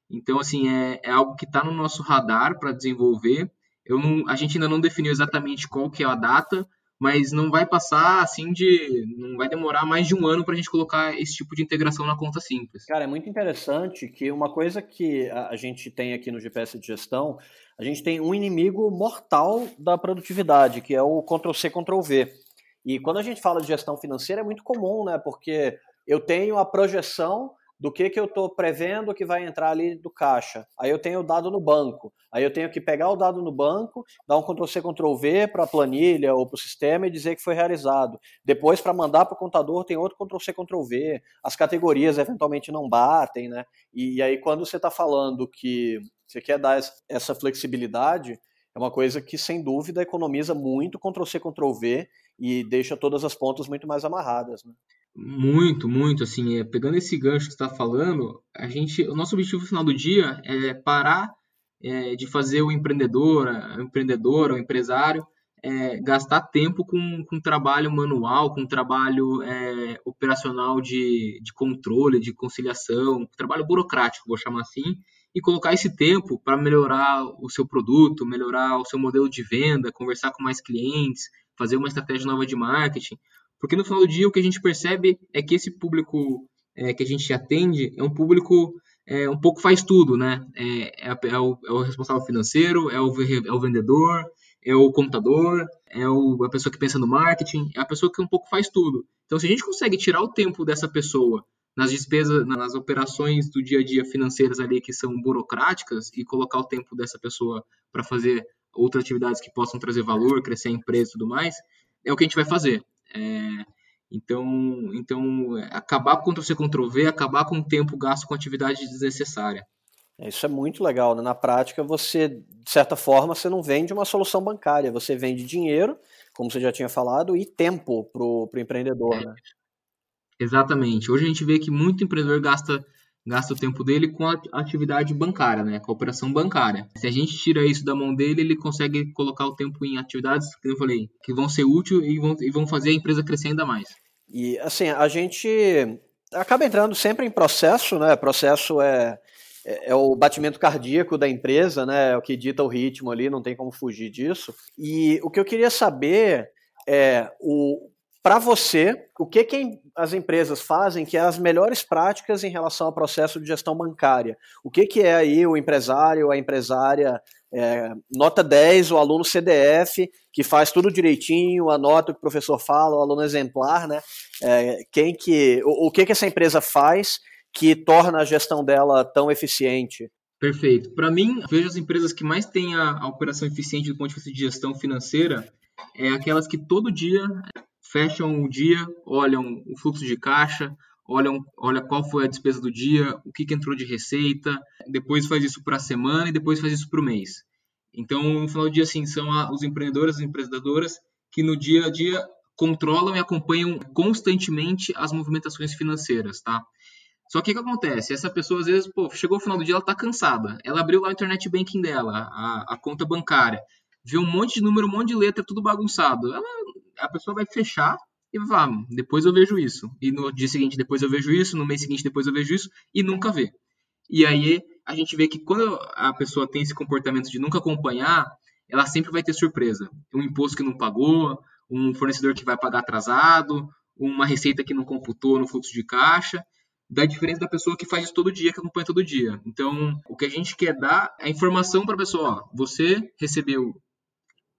então 0.09 0.39
assim, 0.39 0.69
é, 0.69 0.99
é 1.03 1.11
algo 1.11 1.35
que 1.35 1.45
está 1.45 1.63
no 1.63 1.71
nosso 1.71 2.03
radar 2.03 2.59
para 2.59 2.71
desenvolver. 2.71 3.49
Eu 3.85 3.97
não, 3.99 4.27
a 4.29 4.35
gente 4.35 4.57
ainda 4.57 4.69
não 4.69 4.79
definiu 4.79 5.11
exatamente 5.11 5.67
qual 5.67 5.89
que 5.89 6.03
é 6.03 6.05
a 6.05 6.13
data, 6.13 6.67
mas 6.99 7.31
não 7.31 7.49
vai 7.49 7.65
passar 7.65 8.21
assim 8.21 8.51
de. 8.51 9.05
não 9.17 9.37
vai 9.37 9.47
demorar 9.47 9.85
mais 9.85 10.07
de 10.07 10.15
um 10.15 10.27
ano 10.27 10.43
para 10.43 10.53
a 10.53 10.57
gente 10.57 10.69
colocar 10.69 11.17
esse 11.19 11.35
tipo 11.35 11.55
de 11.55 11.63
integração 11.63 12.05
na 12.05 12.17
conta 12.17 12.39
simples. 12.39 12.85
Cara, 12.85 13.05
é 13.05 13.07
muito 13.07 13.29
interessante 13.29 14.07
que 14.07 14.31
uma 14.31 14.51
coisa 14.53 14.81
que 14.81 15.29
a 15.29 15.55
gente 15.55 15.89
tem 15.89 16.13
aqui 16.13 16.31
no 16.31 16.39
GPS 16.39 16.77
de 16.79 16.87
gestão, 16.87 17.37
a 17.79 17.83
gente 17.83 18.03
tem 18.03 18.19
um 18.19 18.33
inimigo 18.33 18.89
mortal 18.91 19.67
da 19.79 19.97
produtividade, 19.97 20.81
que 20.81 20.95
é 20.95 21.01
o 21.01 21.23
Ctrl-C, 21.23 21.69
Ctrl-V. 21.69 22.46
E 22.87 22.97
quando 23.01 23.17
a 23.17 23.21
gente 23.21 23.41
fala 23.41 23.59
de 23.59 23.67
gestão 23.67 23.97
financeira 23.97 24.41
é 24.41 24.45
muito 24.45 24.63
comum, 24.63 25.03
né? 25.03 25.17
Porque 25.17 25.77
eu 26.07 26.21
tenho 26.21 26.57
a 26.57 26.63
projeção 26.65 27.51
do 27.77 27.91
que, 27.91 28.09
que 28.09 28.17
eu 28.17 28.23
estou 28.23 28.49
prevendo 28.49 29.13
que 29.13 29.25
vai 29.25 29.45
entrar 29.45 29.71
ali 29.71 29.93
do 29.93 30.09
caixa. 30.09 30.65
Aí 30.79 30.89
eu 30.89 30.97
tenho 30.97 31.19
o 31.19 31.23
dado 31.23 31.51
no 31.51 31.59
banco. 31.59 32.13
Aí 32.31 32.45
eu 32.45 32.51
tenho 32.51 32.71
que 32.71 32.79
pegar 32.79 33.09
o 33.09 33.17
dado 33.17 33.41
no 33.41 33.51
banco, 33.51 34.05
dar 34.25 34.37
um 34.37 34.41
Ctrl-C, 34.41 34.81
Ctrl-V 34.81 35.49
para 35.49 35.65
a 35.65 35.67
planilha 35.67 36.33
ou 36.33 36.47
para 36.47 36.55
o 36.55 36.59
sistema 36.59 37.07
e 37.07 37.11
dizer 37.11 37.35
que 37.35 37.43
foi 37.43 37.53
realizado. 37.53 38.17
Depois, 38.43 38.79
para 38.79 38.93
mandar 38.93 39.25
para 39.25 39.35
o 39.35 39.37
contador, 39.37 39.83
tem 39.83 39.97
outro 39.97 40.17
Ctrl-C, 40.17 40.53
Ctrl-V. 40.53 41.21
As 41.43 41.57
categorias 41.57 42.17
eventualmente 42.17 42.71
não 42.71 42.87
batem, 42.87 43.49
né? 43.49 43.65
E, 43.93 44.21
aí, 44.21 44.37
quando 44.37 44.65
você 44.65 44.77
está 44.77 44.89
falando 44.89 45.45
que 45.45 45.99
você 46.25 46.39
quer 46.39 46.57
dar 46.57 46.79
essa 47.09 47.35
flexibilidade, 47.35 48.39
é 48.73 48.79
uma 48.79 48.91
coisa 48.91 49.21
que, 49.21 49.37
sem 49.37 49.61
dúvida, 49.61 50.01
economiza 50.01 50.53
muito 50.53 50.97
Ctrl-C, 50.97 51.39
Ctrl-V 51.39 52.07
e 52.39 52.63
deixa 52.63 52.95
todas 52.95 53.23
as 53.23 53.35
pontas 53.35 53.67
muito 53.67 53.87
mais 53.87 54.05
amarradas, 54.05 54.63
né? 54.63 54.73
Muito, 55.15 55.89
muito, 55.89 56.23
assim, 56.23 56.59
é, 56.59 56.63
pegando 56.63 56.95
esse 56.97 57.17
gancho 57.17 57.47
que 57.47 57.53
está 57.53 57.67
falando, 57.67 58.39
a 58.55 58.67
gente, 58.67 59.01
o 59.07 59.15
nosso 59.15 59.35
objetivo 59.35 59.65
final 59.65 59.83
do 59.83 59.93
dia 59.93 60.39
é 60.45 60.75
parar 60.75 61.33
é, 61.81 62.15
de 62.15 62.27
fazer 62.27 62.61
o 62.61 62.71
empreendedor, 62.71 63.47
o 63.47 63.81
empreendedor, 63.81 64.51
o 64.51 64.57
empresário, 64.57 65.25
é, 65.63 65.99
gastar 66.01 66.41
tempo 66.41 66.85
com, 66.85 67.25
com 67.25 67.41
trabalho 67.41 67.91
manual, 67.91 68.53
com 68.53 68.65
trabalho 68.65 69.41
é, 69.41 69.99
operacional 70.05 70.79
de, 70.79 71.39
de 71.41 71.51
controle, 71.53 72.19
de 72.19 72.33
conciliação, 72.33 73.27
trabalho 73.35 73.65
burocrático, 73.65 74.27
vou 74.27 74.37
chamar 74.37 74.61
assim, 74.61 74.97
e 75.33 75.41
colocar 75.41 75.73
esse 75.73 75.95
tempo 75.95 76.39
para 76.39 76.57
melhorar 76.57 77.23
o 77.41 77.49
seu 77.49 77.67
produto, 77.67 78.25
melhorar 78.25 78.77
o 78.79 78.85
seu 78.85 78.99
modelo 78.99 79.29
de 79.29 79.43
venda, 79.43 79.91
conversar 79.91 80.31
com 80.31 80.43
mais 80.43 80.61
clientes, 80.61 81.23
fazer 81.57 81.77
uma 81.77 81.87
estratégia 81.87 82.27
nova 82.27 82.45
de 82.45 82.55
marketing. 82.55 83.17
Porque 83.59 83.75
no 83.75 83.83
final 83.83 83.99
do 83.99 84.07
dia 84.07 84.27
o 84.27 84.31
que 84.31 84.39
a 84.39 84.43
gente 84.43 84.61
percebe 84.61 85.19
é 85.33 85.41
que 85.41 85.55
esse 85.55 85.71
público 85.71 86.47
é, 86.75 86.93
que 86.93 87.03
a 87.03 87.05
gente 87.05 87.31
atende 87.33 87.93
é 87.97 88.03
um 88.03 88.13
público 88.13 88.73
é, 89.07 89.29
um 89.29 89.39
pouco 89.39 89.61
faz 89.61 89.81
tudo, 89.81 90.17
né? 90.17 90.45
É, 90.53 91.09
é, 91.09 91.17
é, 91.29 91.39
o, 91.39 91.57
é 91.65 91.71
o, 91.71 91.81
responsável 91.81 92.23
financeiro, 92.25 92.89
é 92.89 92.99
o, 92.99 93.07
é 93.21 93.51
o 93.51 93.59
vendedor, 93.59 94.25
é 94.63 94.75
o 94.75 94.91
contador, 94.91 95.65
é 95.89 96.07
o, 96.07 96.43
a 96.43 96.49
pessoa 96.49 96.71
que 96.71 96.77
pensa 96.77 96.99
no 96.99 97.07
marketing, 97.07 97.71
é 97.73 97.79
a 97.79 97.85
pessoa 97.85 98.11
que 98.11 98.21
um 98.21 98.27
pouco 98.27 98.49
faz 98.49 98.69
tudo. 98.69 99.05
Então, 99.25 99.39
se 99.39 99.45
a 99.45 99.49
gente 99.49 99.63
consegue 99.63 99.97
tirar 99.97 100.21
o 100.21 100.31
tempo 100.31 100.65
dessa 100.65 100.89
pessoa 100.89 101.43
nas 101.75 101.91
despesas, 101.91 102.45
nas 102.45 102.75
operações 102.75 103.49
do 103.49 103.63
dia 103.63 103.79
a 103.79 103.83
dia 103.83 104.03
financeiras 104.03 104.59
ali 104.59 104.81
que 104.81 104.91
são 104.91 105.21
burocráticas 105.21 106.11
e 106.13 106.25
colocar 106.25 106.59
o 106.59 106.65
tempo 106.65 106.95
dessa 106.95 107.17
pessoa 107.17 107.63
para 107.91 108.03
fazer 108.03 108.45
outras 108.73 109.03
atividades 109.03 109.41
que 109.41 109.51
possam 109.51 109.79
trazer 109.79 110.03
valor, 110.03 110.41
crescer 110.41 110.69
a 110.69 110.71
empresa 110.71 111.09
e 111.09 111.13
tudo 111.13 111.27
mais, 111.27 111.55
é 112.05 112.11
o 112.11 112.15
que 112.15 112.23
a 112.23 112.27
gente 112.27 112.35
vai 112.35 112.45
fazer. 112.45 112.83
É, 113.13 113.65
então, 114.11 114.91
então, 114.93 115.55
acabar 115.71 116.17
com 116.17 116.31
Ctrl-C, 116.31 116.55
Ctrl-V, 116.55 117.07
acabar 117.07 117.45
com 117.45 117.57
o 117.57 117.63
tempo 117.63 117.97
gasto 117.97 118.25
com 118.25 118.33
atividade 118.33 118.79
desnecessária. 118.79 119.65
Isso 120.19 120.45
é 120.45 120.49
muito 120.49 120.83
legal, 120.83 121.13
né? 121.15 121.21
Na 121.21 121.35
prática, 121.35 121.83
você, 121.83 122.27
de 122.29 122.71
certa 122.71 122.95
forma, 122.95 123.35
você 123.35 123.49
não 123.49 123.61
vende 123.61 123.93
uma 123.93 124.05
solução 124.05 124.41
bancária, 124.41 124.91
você 124.91 125.15
vende 125.15 125.45
dinheiro, 125.45 125.95
como 126.33 126.49
você 126.49 126.59
já 126.59 126.71
tinha 126.71 126.89
falado, 126.89 127.37
e 127.37 127.45
tempo 127.45 128.05
para 128.05 128.23
o 128.23 128.49
empreendedor, 128.55 129.13
é, 129.13 129.25
né? 129.25 129.35
Exatamente. 130.39 131.11
Hoje 131.11 131.25
a 131.25 131.27
gente 131.27 131.45
vê 131.45 131.59
que 131.59 131.69
muito 131.69 132.03
empreendedor 132.03 132.41
gasta 132.41 132.83
gasta 133.27 133.53
o 133.53 133.57
tempo 133.57 133.83
dele 133.83 134.07
com 134.07 134.25
a 134.25 134.39
atividade 134.53 135.13
bancária, 135.13 135.63
né, 135.63 135.79
com 135.79 135.91
a 135.91 135.95
operação 135.95 136.31
bancária. 136.31 136.87
Se 136.95 137.05
a 137.05 137.11
gente 137.11 137.37
tira 137.37 137.65
isso 137.65 137.83
da 137.83 137.93
mão 137.93 138.15
dele, 138.15 138.41
ele 138.41 138.55
consegue 138.55 139.11
colocar 139.11 139.45
o 139.45 139.55
tempo 139.55 139.85
em 139.85 139.97
atividades, 139.97 140.55
que 140.55 140.69
eu 140.69 140.77
falei, 140.77 141.09
que 141.23 141.33
vão 141.33 141.49
ser 141.49 141.65
úteis 141.65 142.01
e 142.03 142.17
vão, 142.17 142.35
e 142.39 142.49
vão 142.49 142.65
fazer 142.65 142.91
a 142.91 142.93
empresa 142.93 143.23
crescer 143.23 143.49
ainda 143.49 143.65
mais. 143.65 143.87
E 144.29 144.57
assim, 144.59 144.89
a 144.89 145.07
gente 145.07 145.99
acaba 146.33 146.65
entrando 146.65 146.95
sempre 146.95 147.25
em 147.25 147.31
processo, 147.31 147.99
né? 147.99 148.15
Processo 148.15 148.81
é, 148.81 149.17
é, 149.65 149.91
é 149.91 149.95
o 149.95 150.15
batimento 150.15 150.59
cardíaco 150.59 151.17
da 151.17 151.27
empresa, 151.27 151.85
né? 151.85 152.11
É 152.11 152.17
o 152.17 152.21
que 152.21 152.35
dita 152.35 152.63
o 152.63 152.67
ritmo 152.67 153.11
ali, 153.11 153.29
não 153.29 153.41
tem 153.41 153.55
como 153.55 153.71
fugir 153.71 154.09
disso. 154.09 154.53
E 154.77 155.19
o 155.23 155.29
que 155.29 155.39
eu 155.39 155.45
queria 155.45 155.69
saber 155.69 156.49
é 156.87 157.29
o 157.39 157.89
para 158.27 158.39
você, 158.39 159.07
o 159.17 159.25
que, 159.25 159.41
que 159.45 159.79
as 159.97 160.13
empresas 160.13 160.61
fazem 160.61 161.03
que 161.03 161.17
é 161.17 161.19
as 161.19 161.39
melhores 161.39 161.81
práticas 161.81 162.43
em 162.43 162.49
relação 162.49 162.87
ao 162.87 162.93
processo 162.93 163.39
de 163.39 163.47
gestão 163.47 163.75
bancária? 163.75 164.37
O 164.63 164.69
que, 164.69 164.85
que 164.85 165.01
é 165.01 165.15
aí 165.15 165.45
o 165.45 165.57
empresário, 165.57 166.29
a 166.29 166.37
empresária 166.37 167.19
é, 167.51 167.91
nota 168.15 168.43
10, 168.43 168.91
o 168.91 168.97
aluno 168.97 169.25
CDF, 169.25 170.07
que 170.31 170.43
faz 170.43 170.71
tudo 170.71 170.91
direitinho, 170.91 171.71
anota 171.71 172.11
o 172.11 172.13
que 172.13 172.19
o 172.19 172.21
professor 172.21 172.59
fala, 172.59 172.95
o 172.95 173.01
aluno 173.01 173.23
exemplar, 173.23 173.87
né? 173.87 174.01
É, 174.43 174.77
quem 174.91 175.13
que, 175.13 175.61
o, 175.65 175.87
o 175.87 175.91
que, 175.91 176.05
que 176.05 176.11
essa 176.11 176.27
empresa 176.27 176.61
faz 176.61 177.19
que 177.51 177.75
torna 177.75 178.19
a 178.19 178.25
gestão 178.25 178.63
dela 178.63 179.03
tão 179.03 179.31
eficiente? 179.31 180.11
Perfeito. 180.39 180.91
Para 180.93 181.09
mim, 181.09 181.41
vejo 181.49 181.67
as 181.67 181.75
empresas 181.75 182.13
que 182.13 182.23
mais 182.23 182.45
têm 182.45 182.75
a, 182.75 182.99
a 182.99 183.07
operação 183.07 183.47
eficiente 183.47 183.89
do 183.89 183.97
ponto 183.97 184.09
de 184.09 184.15
vista 184.15 184.31
de 184.31 184.39
gestão 184.39 184.75
financeira 184.75 185.51
é 185.95 186.09
aquelas 186.09 186.47
que 186.47 186.57
todo 186.57 186.91
dia 186.91 187.21
fecham 187.97 188.43
o 188.43 188.47
dia, 188.47 188.85
olham 189.07 189.63
o 189.65 189.75
fluxo 189.75 190.05
de 190.05 190.15
caixa, 190.15 190.71
olham 191.09 191.43
olha 191.57 191.81
qual 191.81 192.07
foi 192.07 192.25
a 192.25 192.27
despesa 192.27 192.61
do 192.61 192.71
dia, 192.71 193.19
o 193.25 193.31
que, 193.31 193.43
que 193.43 193.55
entrou 193.55 193.75
de 193.75 193.85
receita, 193.85 194.55
depois 194.87 195.25
faz 195.25 195.43
isso 195.43 195.63
para 195.63 195.77
a 195.77 195.79
semana 195.79 196.29
e 196.29 196.31
depois 196.31 196.59
faz 196.59 196.73
isso 196.73 196.87
para 196.91 197.01
o 197.01 197.03
mês. 197.03 197.43
Então, 197.91 198.21
no 198.21 198.47
final 198.47 198.65
do 198.65 198.71
dia, 198.71 198.83
assim, 198.83 199.03
são 199.07 199.27
os 199.51 199.63
empreendedores 199.63 200.19
e 200.19 200.25
empreendedoras 200.25 200.99
que 201.31 201.41
no 201.41 201.57
dia 201.57 201.87
a 201.87 201.89
dia 201.89 202.23
controlam 202.55 203.15
e 203.15 203.19
acompanham 203.19 203.79
constantemente 203.95 204.93
as 204.95 205.11
movimentações 205.11 205.73
financeiras, 205.73 206.39
tá? 206.41 206.63
Só 207.31 207.41
que 207.41 207.49
o 207.49 207.55
que 207.55 207.59
acontece? 207.59 208.13
Essa 208.13 208.29
pessoa, 208.29 208.59
às 208.59 208.67
vezes, 208.67 208.87
pô, 208.93 209.09
chegou 209.09 209.37
ao 209.37 209.41
final 209.41 209.57
do 209.57 209.63
dia, 209.63 209.73
ela 209.73 209.81
está 209.81 209.95
cansada. 209.95 210.59
Ela 210.63 210.81
abriu 210.81 211.01
lá 211.01 211.09
o 211.09 211.11
internet 211.11 211.49
banking 211.49 211.81
dela, 211.81 212.29
a, 212.31 212.75
a 212.75 212.77
conta 212.77 213.05
bancária, 213.05 213.59
viu 214.05 214.21
um 214.21 214.31
monte 214.31 214.55
de 214.55 214.61
número, 214.61 214.87
um 214.87 214.91
monte 214.91 215.07
de 215.07 215.15
letra, 215.15 215.43
tudo 215.45 215.63
bagunçado. 215.63 216.31
Ela 216.31 216.45
a 216.99 217.09
pessoa 217.09 217.35
vai 217.35 217.45
fechar 217.51 217.97
e 218.33 218.39
vai 218.39 218.47
falar, 218.47 218.71
depois 218.89 219.25
eu 219.25 219.33
vejo 219.33 219.57
isso. 219.57 219.89
E 220.01 220.11
no 220.11 220.31
dia 220.31 220.47
seguinte, 220.47 220.77
depois 220.77 221.01
eu 221.01 221.09
vejo 221.09 221.31
isso, 221.31 221.57
no 221.57 221.65
mês 221.65 221.81
seguinte, 221.81 222.03
depois 222.03 222.27
eu 222.27 222.33
vejo 222.33 222.53
isso, 222.53 222.69
e 222.93 223.01
nunca 223.03 223.31
vê. 223.31 223.51
E 224.09 224.25
aí 224.25 224.61
a 224.85 224.95
gente 224.95 225.15
vê 225.15 225.27
que 225.27 225.39
quando 225.39 225.77
a 225.95 226.13
pessoa 226.13 226.49
tem 226.49 226.61
esse 226.61 226.73
comportamento 226.73 227.29
de 227.29 227.39
nunca 227.39 227.57
acompanhar, 227.57 228.25
ela 228.69 228.85
sempre 228.85 229.11
vai 229.11 229.23
ter 229.23 229.33
surpresa. 229.33 229.89
Um 230.13 230.21
imposto 230.21 230.57
que 230.57 230.63
não 230.63 230.77
pagou, 230.77 231.37
um 231.69 231.93
fornecedor 231.93 232.33
que 232.33 232.45
vai 232.45 232.57
pagar 232.57 232.79
atrasado, 232.79 233.67
uma 233.97 234.25
receita 234.25 234.63
que 234.63 234.73
não 234.73 234.85
computou 234.85 235.39
no 235.39 235.47
fluxo 235.47 235.73
de 235.73 235.83
caixa, 235.83 236.43
da 236.89 237.05
diferença 237.05 237.41
da 237.41 237.49
pessoa 237.49 237.75
que 237.75 237.85
faz 237.85 238.05
isso 238.05 238.13
todo 238.13 238.31
dia, 238.31 238.53
que 238.53 238.59
acompanha 238.59 238.85
todo 238.85 239.03
dia. 239.03 239.41
Então, 239.45 239.99
o 240.07 240.15
que 240.15 240.25
a 240.25 240.29
gente 240.29 240.55
quer 240.55 240.73
dar 240.77 241.13
é 241.19 241.29
informação 241.29 241.85
para 241.85 241.95
a 241.95 241.97
pessoa, 241.97 242.29
ó, 242.29 242.49
você 242.53 243.01
recebeu 243.19 243.73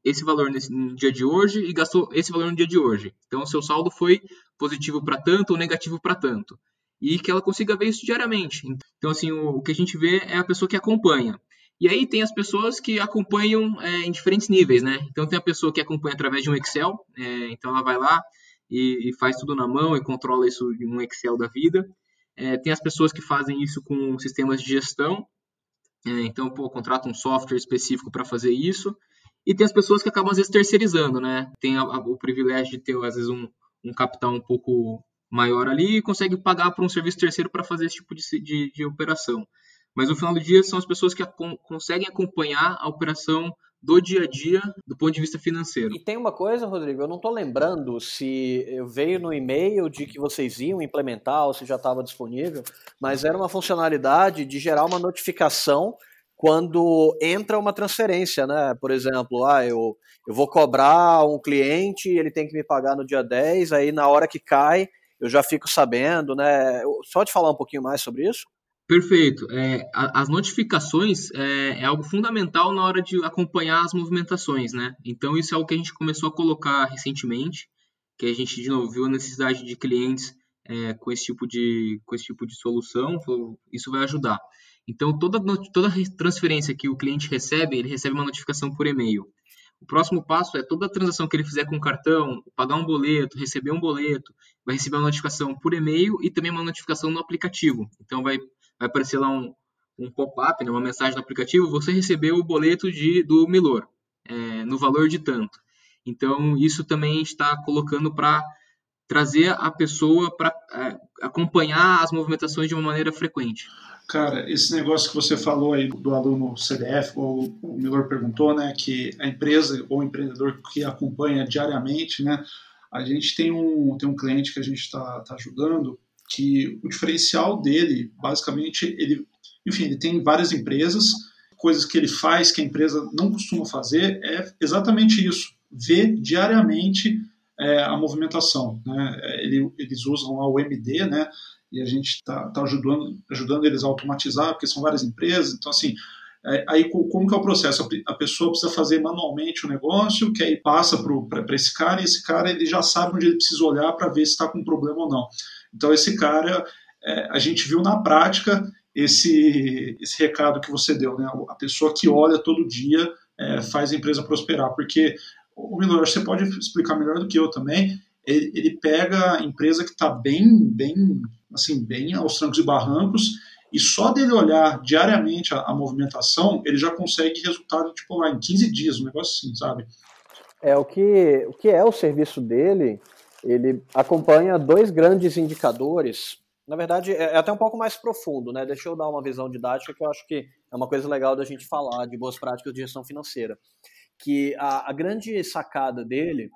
esse 0.08 0.24
valor 0.24 0.50
nesse, 0.50 0.72
no 0.72 0.94
dia 0.94 1.12
de 1.12 1.24
hoje 1.24 1.60
e 1.60 1.72
gastou 1.72 2.08
esse 2.12 2.30
valor 2.32 2.50
no 2.50 2.56
dia 2.56 2.66
de 2.66 2.78
hoje. 2.78 3.14
Então, 3.26 3.44
seu 3.46 3.62
saldo 3.62 3.90
foi 3.90 4.20
positivo 4.58 5.04
para 5.04 5.20
tanto 5.20 5.52
ou 5.52 5.58
negativo 5.58 6.00
para 6.00 6.14
tanto. 6.14 6.58
E 7.00 7.18
que 7.18 7.30
ela 7.30 7.40
consiga 7.40 7.76
ver 7.76 7.86
isso 7.86 8.04
diariamente. 8.04 8.66
Então, 8.96 9.10
assim, 9.10 9.30
o, 9.30 9.50
o, 9.50 9.62
que 9.62 9.70
a 9.70 9.74
gente 9.74 9.96
vê 9.96 10.18
é 10.18 10.36
a 10.36 10.44
pessoa 10.44 10.68
que 10.68 10.76
acompanha. 10.76 11.40
E 11.80 11.88
aí 11.88 12.06
tem 12.06 12.22
as 12.22 12.32
pessoas 12.32 12.80
que 12.80 12.98
acompanham 12.98 13.80
é, 13.80 14.00
em 14.00 14.10
diferentes 14.10 14.48
níveis, 14.48 14.82
né? 14.82 14.98
Então, 15.10 15.26
tem 15.26 15.38
a 15.38 15.42
pessoa 15.42 15.72
que 15.72 15.80
acompanha 15.80 16.14
através 16.14 16.42
de 16.42 16.50
um 16.50 16.54
Excel. 16.54 16.98
É, 17.16 17.50
então, 17.50 17.70
ela 17.70 17.82
vai 17.82 17.96
lá 17.96 18.20
e, 18.68 19.10
e, 19.10 19.16
faz 19.16 19.36
tudo 19.36 19.54
na 19.54 19.68
mão 19.68 19.96
e 19.96 20.02
controla 20.02 20.48
isso 20.48 20.72
em 20.72 20.86
um 20.86 21.00
Excel 21.00 21.36
da 21.36 21.46
vida. 21.46 21.88
É, 22.36 22.56
tem 22.56 22.72
as 22.72 22.80
pessoas 22.80 23.12
que 23.12 23.22
fazem 23.22 23.62
isso 23.62 23.80
com 23.82 24.18
sistemas 24.18 24.60
de 24.60 24.68
gestão. 24.68 25.24
É, 26.04 26.10
então, 26.22 26.50
pô, 26.50 26.68
contrata 26.68 27.08
um 27.08 27.14
software 27.14 27.56
específico 27.56 28.10
para 28.10 28.24
fazer 28.24 28.52
isso. 28.52 28.96
E 29.48 29.54
tem 29.54 29.64
as 29.64 29.72
pessoas 29.72 30.02
que 30.02 30.10
acabam, 30.10 30.30
às 30.30 30.36
vezes, 30.36 30.52
terceirizando, 30.52 31.22
né? 31.22 31.50
Tem 31.58 31.78
a, 31.78 31.80
a, 31.80 31.98
o 32.00 32.18
privilégio 32.18 32.72
de 32.72 32.78
ter, 32.78 32.94
às 33.02 33.14
vezes, 33.14 33.30
um, 33.30 33.48
um 33.82 33.94
capital 33.94 34.34
um 34.34 34.40
pouco 34.42 35.02
maior 35.30 35.66
ali 35.66 35.96
e 35.96 36.02
consegue 36.02 36.36
pagar 36.36 36.70
para 36.72 36.84
um 36.84 36.88
serviço 36.88 37.16
terceiro 37.16 37.48
para 37.48 37.64
fazer 37.64 37.86
esse 37.86 37.96
tipo 37.96 38.14
de, 38.14 38.22
de, 38.42 38.70
de, 38.70 38.84
operação. 38.84 39.48
Mas 39.94 40.10
no 40.10 40.16
final 40.16 40.34
do 40.34 40.40
dia 40.40 40.62
são 40.62 40.78
as 40.78 40.84
pessoas 40.84 41.14
que 41.14 41.24
conseguem 41.62 42.06
acompanhar 42.06 42.76
a 42.78 42.88
operação 42.88 43.50
do 43.80 44.02
dia 44.02 44.24
a 44.24 44.26
dia 44.26 44.60
do 44.86 44.94
ponto 44.94 45.12
de 45.12 45.20
vista 45.20 45.38
financeiro. 45.38 45.94
E 45.94 45.98
tem 45.98 46.18
uma 46.18 46.32
coisa, 46.32 46.66
Rodrigo, 46.66 47.00
eu 47.00 47.08
não 47.08 47.16
estou 47.16 47.32
lembrando 47.32 47.98
se 48.00 48.66
veio 48.88 49.18
no 49.18 49.32
e-mail 49.32 49.88
de 49.88 50.04
que 50.04 50.18
vocês 50.18 50.60
iam 50.60 50.82
implementar 50.82 51.46
ou 51.46 51.54
se 51.54 51.64
já 51.64 51.76
estava 51.76 52.02
disponível, 52.02 52.62
mas 53.00 53.24
era 53.24 53.36
uma 53.36 53.48
funcionalidade 53.48 54.44
de 54.44 54.58
gerar 54.58 54.84
uma 54.84 54.98
notificação 54.98 55.96
quando 56.38 57.18
entra 57.20 57.58
uma 57.58 57.72
transferência, 57.72 58.46
né? 58.46 58.72
Por 58.80 58.92
exemplo, 58.92 59.44
ah, 59.44 59.66
eu, 59.66 59.96
eu 60.26 60.32
vou 60.32 60.48
cobrar 60.48 61.26
um 61.26 61.36
cliente, 61.38 62.08
ele 62.08 62.30
tem 62.30 62.46
que 62.46 62.56
me 62.56 62.62
pagar 62.62 62.94
no 62.94 63.04
dia 63.04 63.24
10, 63.24 63.72
aí 63.72 63.90
na 63.90 64.06
hora 64.06 64.28
que 64.28 64.38
cai, 64.38 64.86
eu 65.20 65.28
já 65.28 65.42
fico 65.42 65.68
sabendo, 65.68 66.36
né? 66.36 66.80
Só 67.06 67.24
te 67.24 67.32
falar 67.32 67.50
um 67.50 67.56
pouquinho 67.56 67.82
mais 67.82 68.00
sobre 68.00 68.30
isso? 68.30 68.46
Perfeito. 68.86 69.50
É, 69.50 69.82
as 69.92 70.28
notificações 70.28 71.28
é, 71.32 71.80
é, 71.80 71.84
algo 71.84 72.04
fundamental 72.04 72.72
na 72.72 72.84
hora 72.84 73.02
de 73.02 73.22
acompanhar 73.24 73.84
as 73.84 73.92
movimentações, 73.92 74.72
né? 74.72 74.94
Então 75.04 75.36
isso 75.36 75.52
é 75.52 75.56
algo 75.56 75.66
que 75.66 75.74
a 75.74 75.76
gente 75.76 75.92
começou 75.92 76.28
a 76.28 76.32
colocar 76.32 76.84
recentemente, 76.84 77.68
que 78.16 78.26
a 78.26 78.32
gente 78.32 78.62
de 78.62 78.68
novo 78.68 78.92
viu 78.92 79.06
a 79.06 79.10
necessidade 79.10 79.64
de 79.64 79.74
clientes 79.74 80.32
é, 80.64 80.94
com 80.94 81.10
esse 81.10 81.24
tipo 81.24 81.48
de 81.48 82.00
com 82.06 82.14
esse 82.14 82.26
tipo 82.26 82.46
de 82.46 82.54
solução, 82.54 83.18
isso 83.72 83.90
vai 83.90 84.04
ajudar. 84.04 84.38
Então 84.88 85.16
toda 85.16 85.38
toda 85.72 85.92
transferência 86.16 86.74
que 86.74 86.88
o 86.88 86.96
cliente 86.96 87.28
recebe, 87.28 87.76
ele 87.76 87.88
recebe 87.88 88.14
uma 88.14 88.24
notificação 88.24 88.74
por 88.74 88.86
e-mail. 88.86 89.26
O 89.80 89.86
próximo 89.86 90.24
passo 90.24 90.56
é 90.56 90.62
toda 90.62 90.90
transação 90.90 91.28
que 91.28 91.36
ele 91.36 91.44
fizer 91.44 91.64
com 91.64 91.78
cartão, 91.78 92.42
pagar 92.56 92.74
um 92.74 92.84
boleto, 92.84 93.38
receber 93.38 93.70
um 93.70 93.78
boleto, 93.78 94.34
vai 94.66 94.74
receber 94.74 94.96
uma 94.96 95.04
notificação 95.04 95.54
por 95.54 95.72
e-mail 95.74 96.16
e 96.22 96.30
também 96.30 96.50
uma 96.50 96.64
notificação 96.64 97.10
no 97.10 97.20
aplicativo. 97.20 97.88
Então 98.00 98.22
vai 98.22 98.38
vai 98.78 98.88
aparecer 98.88 99.18
lá 99.18 99.28
um, 99.28 99.52
um 99.98 100.10
pop-up, 100.10 100.64
né, 100.64 100.70
uma 100.70 100.80
mensagem 100.80 101.14
no 101.14 101.20
aplicativo, 101.20 101.68
você 101.68 101.92
recebeu 101.92 102.36
o 102.36 102.44
boleto 102.44 102.90
de, 102.90 103.22
do 103.24 103.46
Milor, 103.48 103.86
é, 104.24 104.64
no 104.64 104.78
valor 104.78 105.08
de 105.08 105.18
tanto. 105.18 105.58
Então, 106.06 106.56
isso 106.56 106.84
também 106.84 107.20
está 107.20 107.56
colocando 107.64 108.14
para 108.14 108.42
trazer 109.08 109.50
a 109.58 109.70
pessoa 109.70 110.30
para 110.36 110.54
é, 110.72 111.26
acompanhar 111.26 112.04
as 112.04 112.12
movimentações 112.12 112.68
de 112.68 112.74
uma 112.74 112.82
maneira 112.82 113.10
frequente. 113.10 113.66
Cara, 114.06 114.50
esse 114.50 114.74
negócio 114.74 115.10
que 115.10 115.16
você 115.16 115.36
falou 115.36 115.72
aí 115.74 115.88
do 115.88 116.14
aluno 116.14 116.56
CDF, 116.56 117.12
ou 117.16 117.58
o 117.62 117.76
Milor 117.76 118.08
perguntou, 118.08 118.54
né, 118.54 118.72
que 118.76 119.10
a 119.18 119.26
empresa 119.26 119.84
ou 119.88 119.98
o 120.00 120.02
empreendedor 120.02 120.60
que 120.72 120.84
acompanha 120.84 121.44
diariamente, 121.44 122.22
né, 122.22 122.42
a 122.90 123.04
gente 123.04 123.34
tem 123.34 123.50
um, 123.50 123.96
tem 123.98 124.08
um 124.08 124.16
cliente 124.16 124.52
que 124.52 124.60
a 124.60 124.62
gente 124.62 124.78
está 124.78 125.20
tá 125.20 125.34
ajudando 125.34 125.98
que 126.28 126.78
o 126.82 126.88
diferencial 126.88 127.60
dele, 127.60 128.12
basicamente, 128.20 128.94
ele, 128.98 129.26
enfim, 129.66 129.84
ele 129.84 129.96
tem 129.96 130.22
várias 130.22 130.52
empresas, 130.52 131.12
coisas 131.56 131.84
que 131.84 131.98
ele 131.98 132.08
faz 132.08 132.52
que 132.52 132.60
a 132.60 132.64
empresa 132.64 133.08
não 133.12 133.30
costuma 133.30 133.66
fazer 133.66 134.20
é 134.22 134.52
exatamente 134.60 135.26
isso, 135.26 135.52
ver 135.70 136.14
diariamente 136.16 137.20
é, 137.58 137.82
a 137.82 137.96
movimentação. 137.96 138.80
Né? 138.86 139.20
Ele, 139.40 139.70
eles 139.78 140.06
usam 140.06 140.36
lá 140.36 140.48
o 140.48 140.58
MD, 140.60 141.06
né? 141.06 141.28
E 141.70 141.82
a 141.82 141.84
gente 141.84 142.08
está 142.08 142.48
tá 142.48 142.62
ajudando, 142.62 143.18
ajudando 143.30 143.64
eles 143.64 143.84
a 143.84 143.88
automatizar, 143.88 144.52
porque 144.52 144.66
são 144.66 144.82
várias 144.82 145.02
empresas. 145.02 145.54
Então, 145.54 145.70
assim, 145.70 145.94
é, 146.46 146.64
aí 146.68 146.88
como 146.88 147.26
que 147.26 147.34
é 147.34 147.36
o 147.36 147.42
processo? 147.42 147.86
A 148.06 148.14
pessoa 148.14 148.50
precisa 148.50 148.72
fazer 148.72 149.00
manualmente 149.00 149.66
o 149.66 149.68
negócio, 149.68 150.32
que 150.32 150.42
aí 150.42 150.56
passa 150.56 151.02
para 151.28 151.54
esse 151.54 151.74
cara, 151.74 152.00
e 152.00 152.04
esse 152.04 152.22
cara 152.22 152.50
ele 152.50 152.64
já 152.64 152.80
sabe 152.80 153.16
onde 153.16 153.26
ele 153.26 153.36
precisa 153.36 153.64
olhar 153.64 153.92
para 153.92 154.08
ver 154.08 154.24
se 154.24 154.32
está 154.32 154.48
com 154.48 154.64
problema 154.64 155.00
ou 155.00 155.08
não. 155.08 155.28
Então, 155.74 155.92
esse 155.92 156.16
cara, 156.16 156.64
é, 157.04 157.28
a 157.30 157.38
gente 157.38 157.68
viu 157.68 157.82
na 157.82 157.98
prática 157.98 158.64
esse, 158.94 159.96
esse 160.00 160.20
recado 160.22 160.60
que 160.60 160.70
você 160.70 160.94
deu, 160.94 161.18
né? 161.18 161.28
A 161.48 161.54
pessoa 161.54 161.92
que 161.94 162.08
olha 162.08 162.38
todo 162.38 162.66
dia 162.66 163.12
é, 163.38 163.60
faz 163.62 163.92
a 163.92 163.96
empresa 163.96 164.22
prosperar, 164.22 164.74
porque 164.74 165.14
o 165.58 165.76
Milor, 165.78 166.06
você 166.06 166.20
pode 166.20 166.44
explicar 166.58 166.96
melhor 166.96 167.18
do 167.18 167.28
que 167.28 167.38
eu 167.38 167.50
também. 167.50 167.98
Ele, 168.26 168.52
ele 168.54 168.78
pega 168.80 169.38
a 169.38 169.42
empresa 169.42 169.84
que 169.84 169.90
está 169.90 170.10
bem, 170.10 170.64
bem, 170.64 170.94
assim, 171.52 171.84
bem 171.84 172.14
aos 172.14 172.38
trancos 172.38 172.58
e 172.58 172.62
barrancos 172.62 173.38
e 173.72 173.78
só 173.78 174.12
dele 174.12 174.32
olhar 174.32 174.80
diariamente 174.80 175.52
a, 175.52 175.60
a, 175.62 175.74
movimentação, 175.74 176.62
ele 176.64 176.76
já 176.76 176.90
consegue 176.90 177.40
resultado, 177.40 177.92
tipo, 177.92 178.16
lá 178.16 178.30
em 178.30 178.38
15 178.38 178.72
dias, 178.72 179.00
um 179.00 179.04
negócio 179.04 179.46
assim, 179.46 179.54
sabe? 179.54 179.86
É, 180.62 180.76
o 180.76 180.84
que, 180.84 181.46
o 181.48 181.52
que 181.52 181.68
é 181.68 181.84
o 181.84 181.92
serviço 181.92 182.40
dele 182.40 183.00
ele 183.44 183.82
acompanha 183.94 184.58
dois 184.58 184.90
grandes 184.90 185.36
indicadores. 185.36 186.38
Na 186.66 186.76
verdade, 186.76 187.12
é, 187.12 187.34
é 187.34 187.36
até 187.36 187.52
um 187.52 187.56
pouco 187.56 187.76
mais 187.76 187.96
profundo, 187.96 188.52
né? 188.52 188.66
Deixa 188.66 188.88
eu 188.88 188.96
dar 188.96 189.08
uma 189.08 189.22
visão 189.22 189.48
didática 189.48 189.94
que 189.94 190.02
eu 190.02 190.10
acho 190.10 190.26
que 190.26 190.46
é 190.70 190.76
uma 190.76 190.88
coisa 190.88 191.08
legal 191.08 191.36
da 191.36 191.44
gente 191.44 191.66
falar 191.66 192.06
de 192.06 192.16
boas 192.16 192.38
práticas 192.38 192.72
de 192.72 192.80
gestão 192.80 193.04
financeira. 193.04 193.58
Que 194.18 194.54
a, 194.56 194.90
a 194.90 194.92
grande 194.92 195.42
sacada 195.44 196.04
dele 196.04 196.50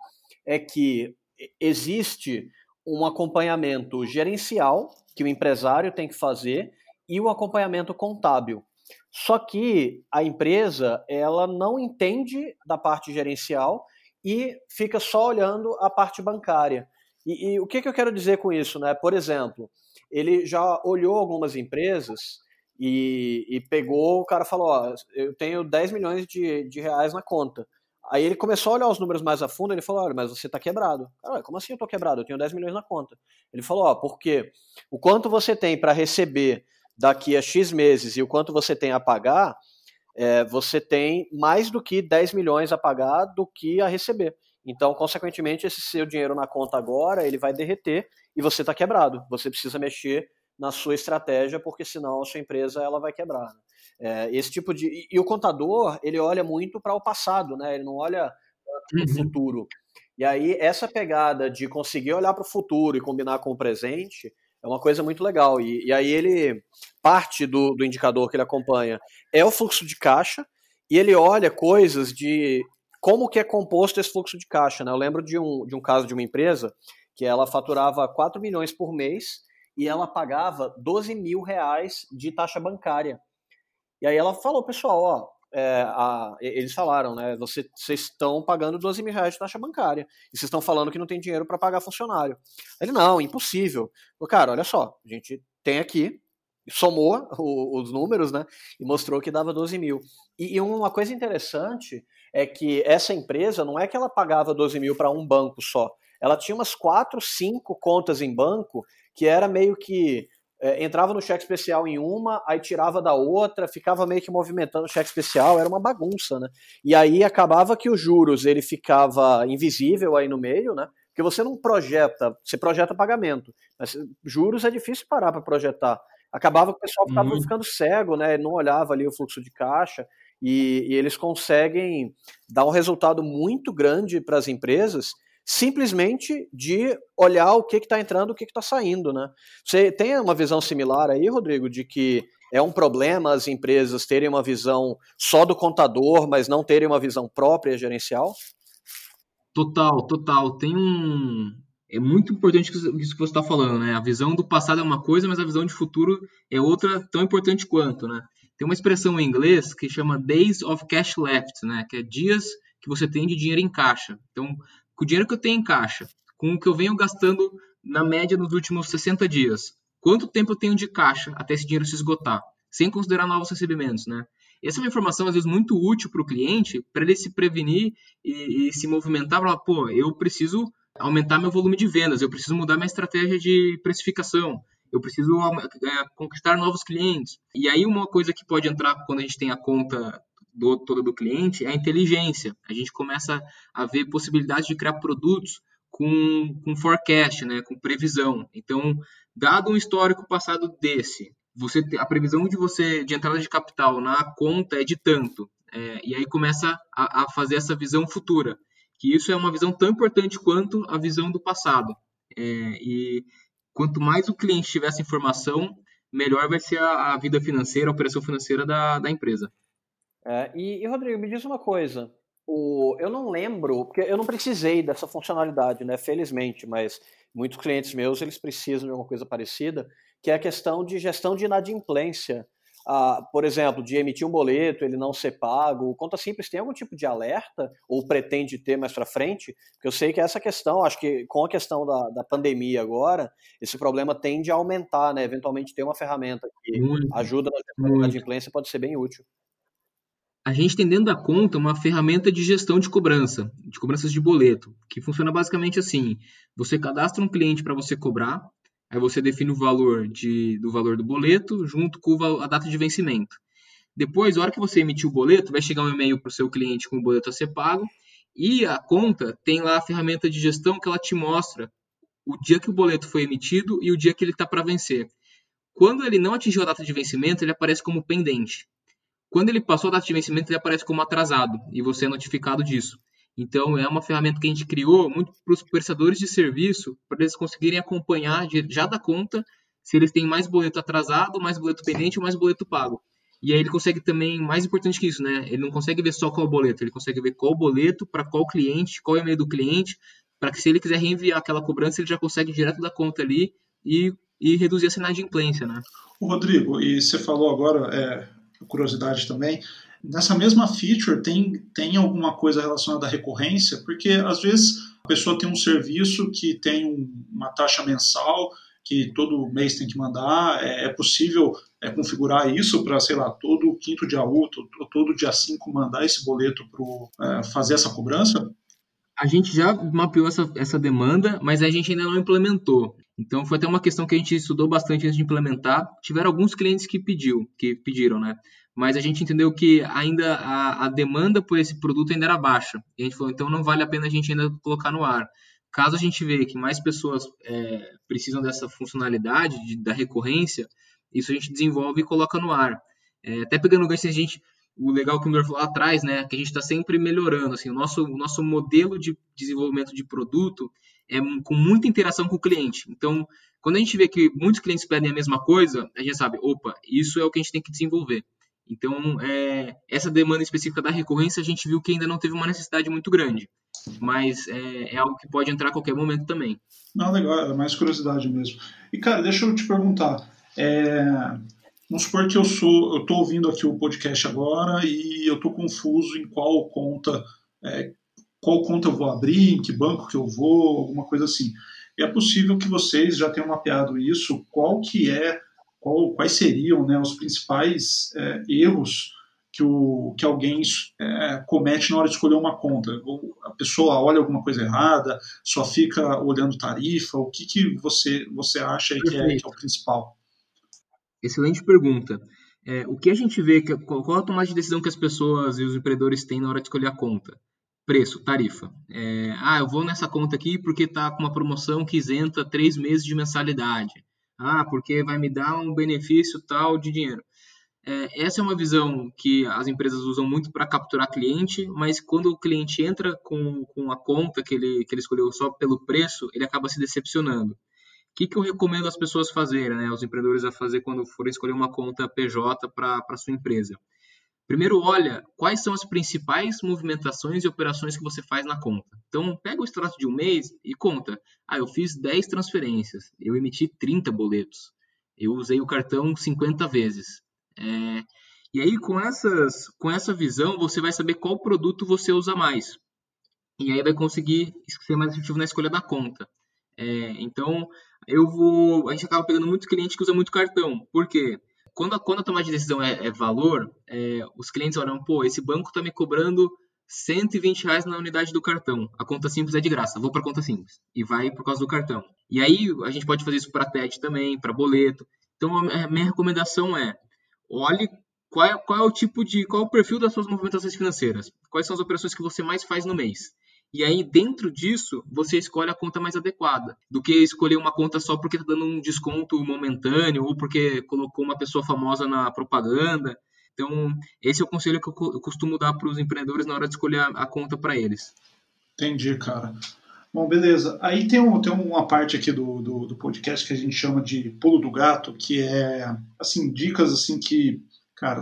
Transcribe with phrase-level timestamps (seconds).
[0.46, 1.14] é que
[1.60, 2.48] existe
[2.86, 6.72] um acompanhamento gerencial que o empresário tem que fazer
[7.08, 8.64] e o acompanhamento contábil.
[9.10, 13.86] Só que a empresa ela não entende da parte gerencial
[14.24, 16.88] e fica só olhando a parte bancária.
[17.26, 18.78] E, e o que, que, eu quero dizer com isso?
[18.78, 18.94] Né?
[18.94, 19.70] Por exemplo,
[20.10, 22.40] ele já olhou algumas empresas
[22.84, 27.22] e, e pegou, o cara falou, ó, eu tenho 10 milhões de, de reais na
[27.22, 27.64] conta.
[28.10, 30.48] Aí ele começou a olhar os números mais a fundo, ele falou, olha, mas você
[30.48, 31.08] está quebrado.
[31.22, 32.20] Cara, como assim eu estou quebrado?
[32.20, 33.16] Eu tenho 10 milhões na conta.
[33.52, 34.50] Ele falou, ó, porque
[34.90, 36.64] o quanto você tem para receber
[36.98, 39.56] daqui a X meses e o quanto você tem a pagar,
[40.16, 44.34] é, você tem mais do que 10 milhões a pagar do que a receber.
[44.66, 49.24] Então, consequentemente, esse seu dinheiro na conta agora, ele vai derreter e você está quebrado.
[49.30, 50.28] Você precisa mexer
[50.62, 53.46] na sua estratégia, porque senão a sua empresa ela vai quebrar.
[53.46, 53.60] Né?
[53.98, 57.74] É, esse tipo de e, o contador ele olha muito para o passado, né?
[57.74, 58.32] Ele não olha
[58.88, 59.08] para o uhum.
[59.08, 59.66] futuro.
[60.16, 64.32] E aí essa pegada de conseguir olhar para o futuro e combinar com o presente
[64.62, 65.60] é uma coisa muito legal.
[65.60, 66.62] E, e aí ele,
[67.02, 69.00] parte do, do indicador que ele acompanha
[69.32, 70.46] é o fluxo de caixa,
[70.88, 72.62] e ele olha coisas de
[73.00, 74.84] como que é composto esse fluxo de caixa.
[74.84, 74.92] Né?
[74.92, 76.72] Eu lembro de um, de um caso de uma empresa
[77.16, 79.42] que ela faturava 4 milhões por mês
[79.76, 83.20] e ela pagava 12 mil reais de taxa bancária.
[84.00, 87.36] E aí ela falou, pessoal, ó, é, a, eles falaram, né?
[87.36, 90.06] Vocês estão pagando 12 mil reais de taxa bancária.
[90.32, 92.36] E vocês estão falando que não tem dinheiro para pagar funcionário.
[92.80, 93.90] Ele, não, impossível.
[94.20, 96.20] Eu, cara, olha só, a gente tem aqui,
[96.70, 98.46] somou o, os números, né?
[98.80, 100.00] E mostrou que dava 12 mil.
[100.38, 104.80] E, e, uma coisa interessante é que essa empresa não é que ela pagava 12
[104.80, 105.90] mil para um banco só.
[106.20, 108.84] Ela tinha umas quatro, cinco contas em banco
[109.14, 110.26] que era meio que
[110.62, 114.84] é, entrava no cheque especial em uma, aí tirava da outra, ficava meio que movimentando
[114.84, 116.48] o cheque especial, era uma bagunça, né?
[116.84, 120.86] E aí acabava que os juros ele ficava invisível aí no meio, né?
[121.08, 126.00] Porque você não projeta, você projeta pagamento, mas juros é difícil parar para projetar.
[126.32, 127.42] Acabava que o pessoal ficava uhum.
[127.42, 128.38] ficando cego, né?
[128.38, 130.06] Não olhava ali o fluxo de caixa
[130.40, 132.14] e, e eles conseguem
[132.48, 135.10] dar um resultado muito grande para as empresas
[135.44, 139.28] simplesmente de olhar o que está entrando, o que está saindo, né?
[139.64, 144.28] Você tem uma visão similar aí, Rodrigo, de que é um problema as empresas terem
[144.28, 148.34] uma visão só do contador, mas não terem uma visão própria gerencial?
[149.54, 150.58] Total, total.
[150.58, 151.50] Tem um.
[151.90, 153.94] É muito importante isso que você está falando, né?
[153.94, 156.18] A visão do passado é uma coisa, mas a visão de futuro
[156.50, 158.20] é outra tão importante quanto, né?
[158.56, 161.84] Tem uma expressão em inglês que chama Days of Cash Left, né?
[161.88, 162.44] Que é dias
[162.82, 164.18] que você tem de dinheiro em caixa.
[164.30, 164.56] Então,
[165.02, 167.50] com o dinheiro que eu tenho em caixa, com o que eu venho gastando
[167.82, 171.84] na média nos últimos 60 dias, quanto tempo eu tenho de caixa até esse dinheiro
[171.84, 172.40] se esgotar,
[172.70, 174.24] sem considerar novos recebimentos, né?
[174.62, 177.92] Essa é uma informação, às vezes, muito útil para o cliente, para ele se prevenir
[178.24, 182.54] e, e se movimentar para pô, eu preciso aumentar meu volume de vendas, eu preciso
[182.54, 184.60] mudar minha estratégia de precificação,
[184.92, 187.38] eu preciso é, conquistar novos clientes.
[187.52, 190.22] E aí uma coisa que pode entrar quando a gente tem a conta
[190.52, 192.56] do, toda do cliente é a inteligência.
[192.68, 193.42] A gente começa
[193.72, 198.48] a ver possibilidades de criar produtos com, com forecast, né, com previsão.
[198.54, 198.96] Então,
[199.34, 204.24] dado um histórico passado desse, você a previsão de você de entrada de capital na
[204.36, 208.58] conta é de tanto, é, e aí começa a, a, fazer essa visão futura,
[208.98, 211.94] que isso é uma visão tão importante quanto a visão do passado.
[212.36, 213.24] É, e
[213.72, 215.74] quanto mais o cliente tiver essa informação,
[216.12, 219.50] melhor vai ser a, a vida financeira, a operação financeira da, da empresa.
[220.24, 222.10] É, e, e, Rodrigo, me diz uma coisa.
[222.46, 225.96] O, eu não lembro, porque eu não precisei dessa funcionalidade, né?
[225.96, 227.00] Felizmente, mas
[227.34, 229.88] muitos clientes meus eles precisam de alguma coisa parecida,
[230.20, 232.46] que é a questão de gestão de inadimplência.
[232.84, 235.94] Ah, por exemplo, de emitir um boleto, ele não ser pago.
[235.94, 239.56] Conta Simples tem algum tipo de alerta ou pretende ter mais para frente?
[239.74, 243.32] Porque eu sei que essa questão, acho que com a questão da, da pandemia agora,
[243.60, 245.22] esse problema tende a aumentar, né?
[245.22, 249.24] Eventualmente ter uma ferramenta que muito, ajuda na gestão de inadimplência pode ser bem útil
[250.44, 254.20] a gente tem dentro da conta uma ferramenta de gestão de cobrança, de cobranças de
[254.20, 256.18] boleto, que funciona basicamente assim:
[256.56, 258.42] você cadastra um cliente para você cobrar,
[258.90, 262.76] aí você define o valor de, do valor do boleto junto com a data de
[262.76, 263.36] vencimento.
[263.94, 266.50] Depois, a hora que você emitir o boleto, vai chegar um e-mail para o seu
[266.50, 267.86] cliente com o boleto a ser pago
[268.34, 271.70] e a conta tem lá a ferramenta de gestão que ela te mostra
[272.24, 275.08] o dia que o boleto foi emitido e o dia que ele está para vencer.
[275.74, 278.66] Quando ele não atingiu a data de vencimento, ele aparece como pendente.
[279.32, 282.62] Quando ele passou a data de vencimento, ele aparece como atrasado e você é notificado
[282.62, 282.98] disso.
[283.36, 287.22] Então, é uma ferramenta que a gente criou muito para os prestadores de serviço, para
[287.22, 289.42] eles conseguirem acompanhar já da conta
[289.82, 293.00] se eles têm mais boleto atrasado, mais boleto pendente ou mais boleto pago.
[293.42, 295.46] E aí ele consegue também, mais importante que isso, né?
[295.48, 299.00] Ele não consegue ver só qual boleto, ele consegue ver qual boleto, para qual cliente,
[299.02, 299.96] qual e-mail do cliente,
[300.38, 303.54] para que se ele quiser reenviar aquela cobrança, ele já consegue direto da conta ali
[303.82, 305.80] e, e reduzir a inadimplência, né?
[306.20, 308.28] Rodrigo, e você falou agora, é,
[308.66, 309.60] curiosidade também,
[310.02, 315.38] nessa mesma feature tem, tem alguma coisa relacionada à recorrência, porque às vezes a pessoa
[315.38, 318.50] tem um serviço que tem um, uma taxa mensal
[318.84, 323.30] que todo mês tem que mandar, é, é possível é, configurar isso para, sei lá,
[323.30, 328.50] todo quinto dia útil, todo dia 5 mandar esse boleto para é, fazer essa cobrança?
[329.18, 332.96] A gente já mapeou essa, essa demanda, mas a gente ainda não implementou.
[333.18, 335.86] Então foi até uma questão que a gente estudou bastante antes de implementar.
[336.02, 338.36] Tiveram alguns clientes que pediu, que pediram, né?
[338.74, 342.82] Mas a gente entendeu que ainda a, a demanda por esse produto ainda era baixa.
[342.96, 345.28] E a gente falou, então não vale a pena a gente ainda colocar no ar.
[345.70, 350.66] Caso a gente veja que mais pessoas é, precisam dessa funcionalidade de, da recorrência,
[351.12, 352.80] isso a gente desenvolve e coloca no ar.
[353.22, 354.40] É, até pegando o gancho, a gente
[354.76, 357.54] o legal que o Miller falou lá atrás, né, que a gente está sempre melhorando,
[357.54, 360.70] assim, o nosso, o nosso modelo de desenvolvimento de produto
[361.12, 362.84] é com muita interação com o cliente.
[362.88, 363.26] Então,
[363.60, 366.74] quando a gente vê que muitos clientes pedem a mesma coisa, a gente sabe, opa,
[366.88, 368.24] isso é o que a gente tem que desenvolver.
[368.68, 372.46] Então, é, essa demanda específica da recorrência, a gente viu que ainda não teve uma
[372.46, 373.48] necessidade muito grande,
[374.00, 376.58] mas é, é algo que pode entrar a qualquer momento também.
[376.94, 378.60] Não, legal, é mais curiosidade mesmo.
[378.92, 381.04] E, cara, deixa eu te perguntar, é,
[381.92, 385.52] Vamos supor que eu sou, eu estou ouvindo aqui o podcast agora e eu estou
[385.52, 387.22] confuso em qual conta,
[387.62, 387.92] é,
[388.42, 391.52] qual conta eu vou abrir, em que banco que eu vou, alguma coisa assim.
[391.96, 395.40] E é possível que vocês já tenham mapeado isso, qual que é,
[395.78, 399.12] qual, quais seriam né, os principais é, erros
[399.52, 400.60] que, o, que alguém
[401.00, 402.90] é, comete na hora de escolher uma conta.
[403.04, 408.26] Ou a pessoa olha alguma coisa errada, só fica olhando tarifa, o que, que você,
[408.34, 410.16] você acha que é, que é o principal?
[411.22, 412.20] Excelente pergunta.
[412.66, 415.60] É, o que a gente vê, que, qual a tomada de decisão que as pessoas
[415.60, 417.38] e os empreendedores têm na hora de escolher a conta?
[417.84, 418.72] Preço, tarifa.
[418.90, 422.76] É, ah, eu vou nessa conta aqui porque está com uma promoção que isenta três
[422.76, 423.92] meses de mensalidade.
[424.38, 427.22] Ah, porque vai me dar um benefício tal de dinheiro.
[427.86, 432.26] é, essa é uma visão que as empresas usam muito para capturar cliente, mas quando
[432.30, 436.28] o cliente entra com, com a conta que ele, que ele escolheu só pelo preço,
[436.34, 437.54] ele acaba se decepcionando.
[437.54, 437.58] O
[438.16, 441.52] que, que eu recomendo as pessoas fazerem, né, os empreendedores a fazer quando forem escolher
[441.52, 443.78] uma conta PJ para sua empresa?
[444.46, 448.88] Primeiro, olha quais são as principais movimentações e operações que você faz na conta.
[449.08, 451.18] Então, pega o extrato de um mês e conta.
[451.48, 454.72] Ah, eu fiz 10 transferências, eu emiti 30 boletos,
[455.16, 457.22] eu usei o cartão 50 vezes.
[457.58, 458.04] É,
[458.54, 462.78] e aí, com, essas, com essa visão, você vai saber qual produto você usa mais.
[463.58, 464.52] E aí vai conseguir
[464.86, 466.28] ser mais efetivo na escolha da conta.
[466.76, 467.68] É, então,
[468.06, 468.88] eu vou.
[468.88, 470.86] A gente acaba pegando muito cliente que usa muito cartão.
[470.92, 471.38] Por quê?
[471.74, 475.24] Quando a, quando a tomada de decisão é, é valor, é, os clientes olham, pô,
[475.24, 476.50] esse banco está me cobrando
[476.86, 478.88] 120 reais na unidade do cartão.
[478.98, 480.80] A conta simples é de graça, vou para a conta simples.
[480.94, 482.04] E vai por causa do cartão.
[482.30, 485.06] E aí a gente pode fazer isso para TED também, para boleto.
[485.36, 486.94] Então a minha recomendação é
[487.50, 487.88] olhe
[488.30, 491.30] qual é, qual é o tipo de, qual é o perfil das suas movimentações financeiras,
[491.50, 493.30] quais são as operações que você mais faz no mês.
[493.72, 497.98] E aí, dentro disso, você escolhe a conta mais adequada, do que escolher uma conta
[497.98, 503.16] só porque está dando um desconto momentâneo ou porque colocou uma pessoa famosa na propaganda.
[503.54, 506.74] Então, esse é o conselho que eu costumo dar para os empreendedores na hora de
[506.74, 508.14] escolher a conta para eles.
[508.74, 509.54] Entendi, cara.
[510.12, 510.78] Bom, beleza.
[510.82, 514.02] Aí tem, um, tem uma parte aqui do, do, do, podcast que a gente chama
[514.02, 517.62] de pulo do gato, que é, assim, dicas, assim, que,
[517.96, 518.20] cara,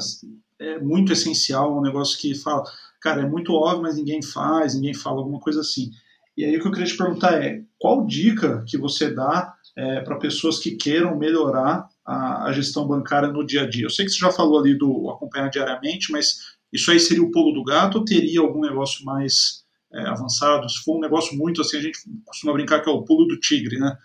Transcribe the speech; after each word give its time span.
é 0.61 0.78
muito 0.78 1.12
essencial, 1.12 1.76
um 1.76 1.82
negócio 1.82 2.16
que 2.16 2.32
fala, 2.36 2.62
cara, 3.01 3.22
é 3.22 3.26
muito 3.26 3.53
óbvio, 3.53 3.82
mas 3.82 3.96
ninguém 3.96 4.22
faz, 4.22 4.74
ninguém 4.74 4.94
fala 4.94 5.18
alguma 5.18 5.40
coisa 5.40 5.61
assim. 5.61 5.90
E 6.36 6.44
aí 6.44 6.57
o 6.57 6.61
que 6.61 6.68
eu 6.68 6.72
queria 6.72 6.86
te 6.86 6.96
perguntar 6.96 7.34
é, 7.42 7.62
qual 7.78 8.07
dica 8.07 8.64
que 8.66 8.78
você 8.78 9.12
dá 9.12 9.55
é, 9.76 10.01
para 10.01 10.18
pessoas 10.18 10.59
que 10.59 10.72
queiram 10.72 11.18
melhorar 11.18 11.88
a, 12.05 12.44
a, 12.44 12.53
gestão 12.53 12.86
bancária 12.86 13.28
no 13.28 13.44
dia 13.44 13.62
a 13.62 13.68
dia? 13.68 13.84
Eu 13.84 13.90
sei 13.90 14.05
que 14.05 14.12
você 14.12 14.18
já 14.18 14.30
falou 14.30 14.59
ali 14.59 14.76
do 14.76 15.11
acompanhar 15.11 15.48
diariamente, 15.48 16.11
mas 16.12 16.38
isso 16.72 16.90
aí 16.90 17.01
seria 17.01 17.22
o 17.22 17.30
pulo 17.30 17.53
do 17.53 17.64
gato 17.64 17.98
ou 17.98 18.05
teria 18.05 18.40
algum 18.40 18.61
negócio 18.61 19.05
mais 19.05 19.64
é, 19.92 20.07
avançado. 20.07 20.68
Se 20.68 20.82
for 20.82 20.96
um 20.96 21.01
negócio 21.01 21.36
muito 21.36 21.61
assim, 21.61 21.76
a 21.76 21.82
gente 21.82 21.98
costuma 22.24 22.53
brincar 22.53 22.80
que 22.80 22.88
é 22.88 22.92
o 22.92 23.03
pulo 23.03 23.26
do 23.26 23.38
tigre, 23.38 23.78
né? 23.78 23.96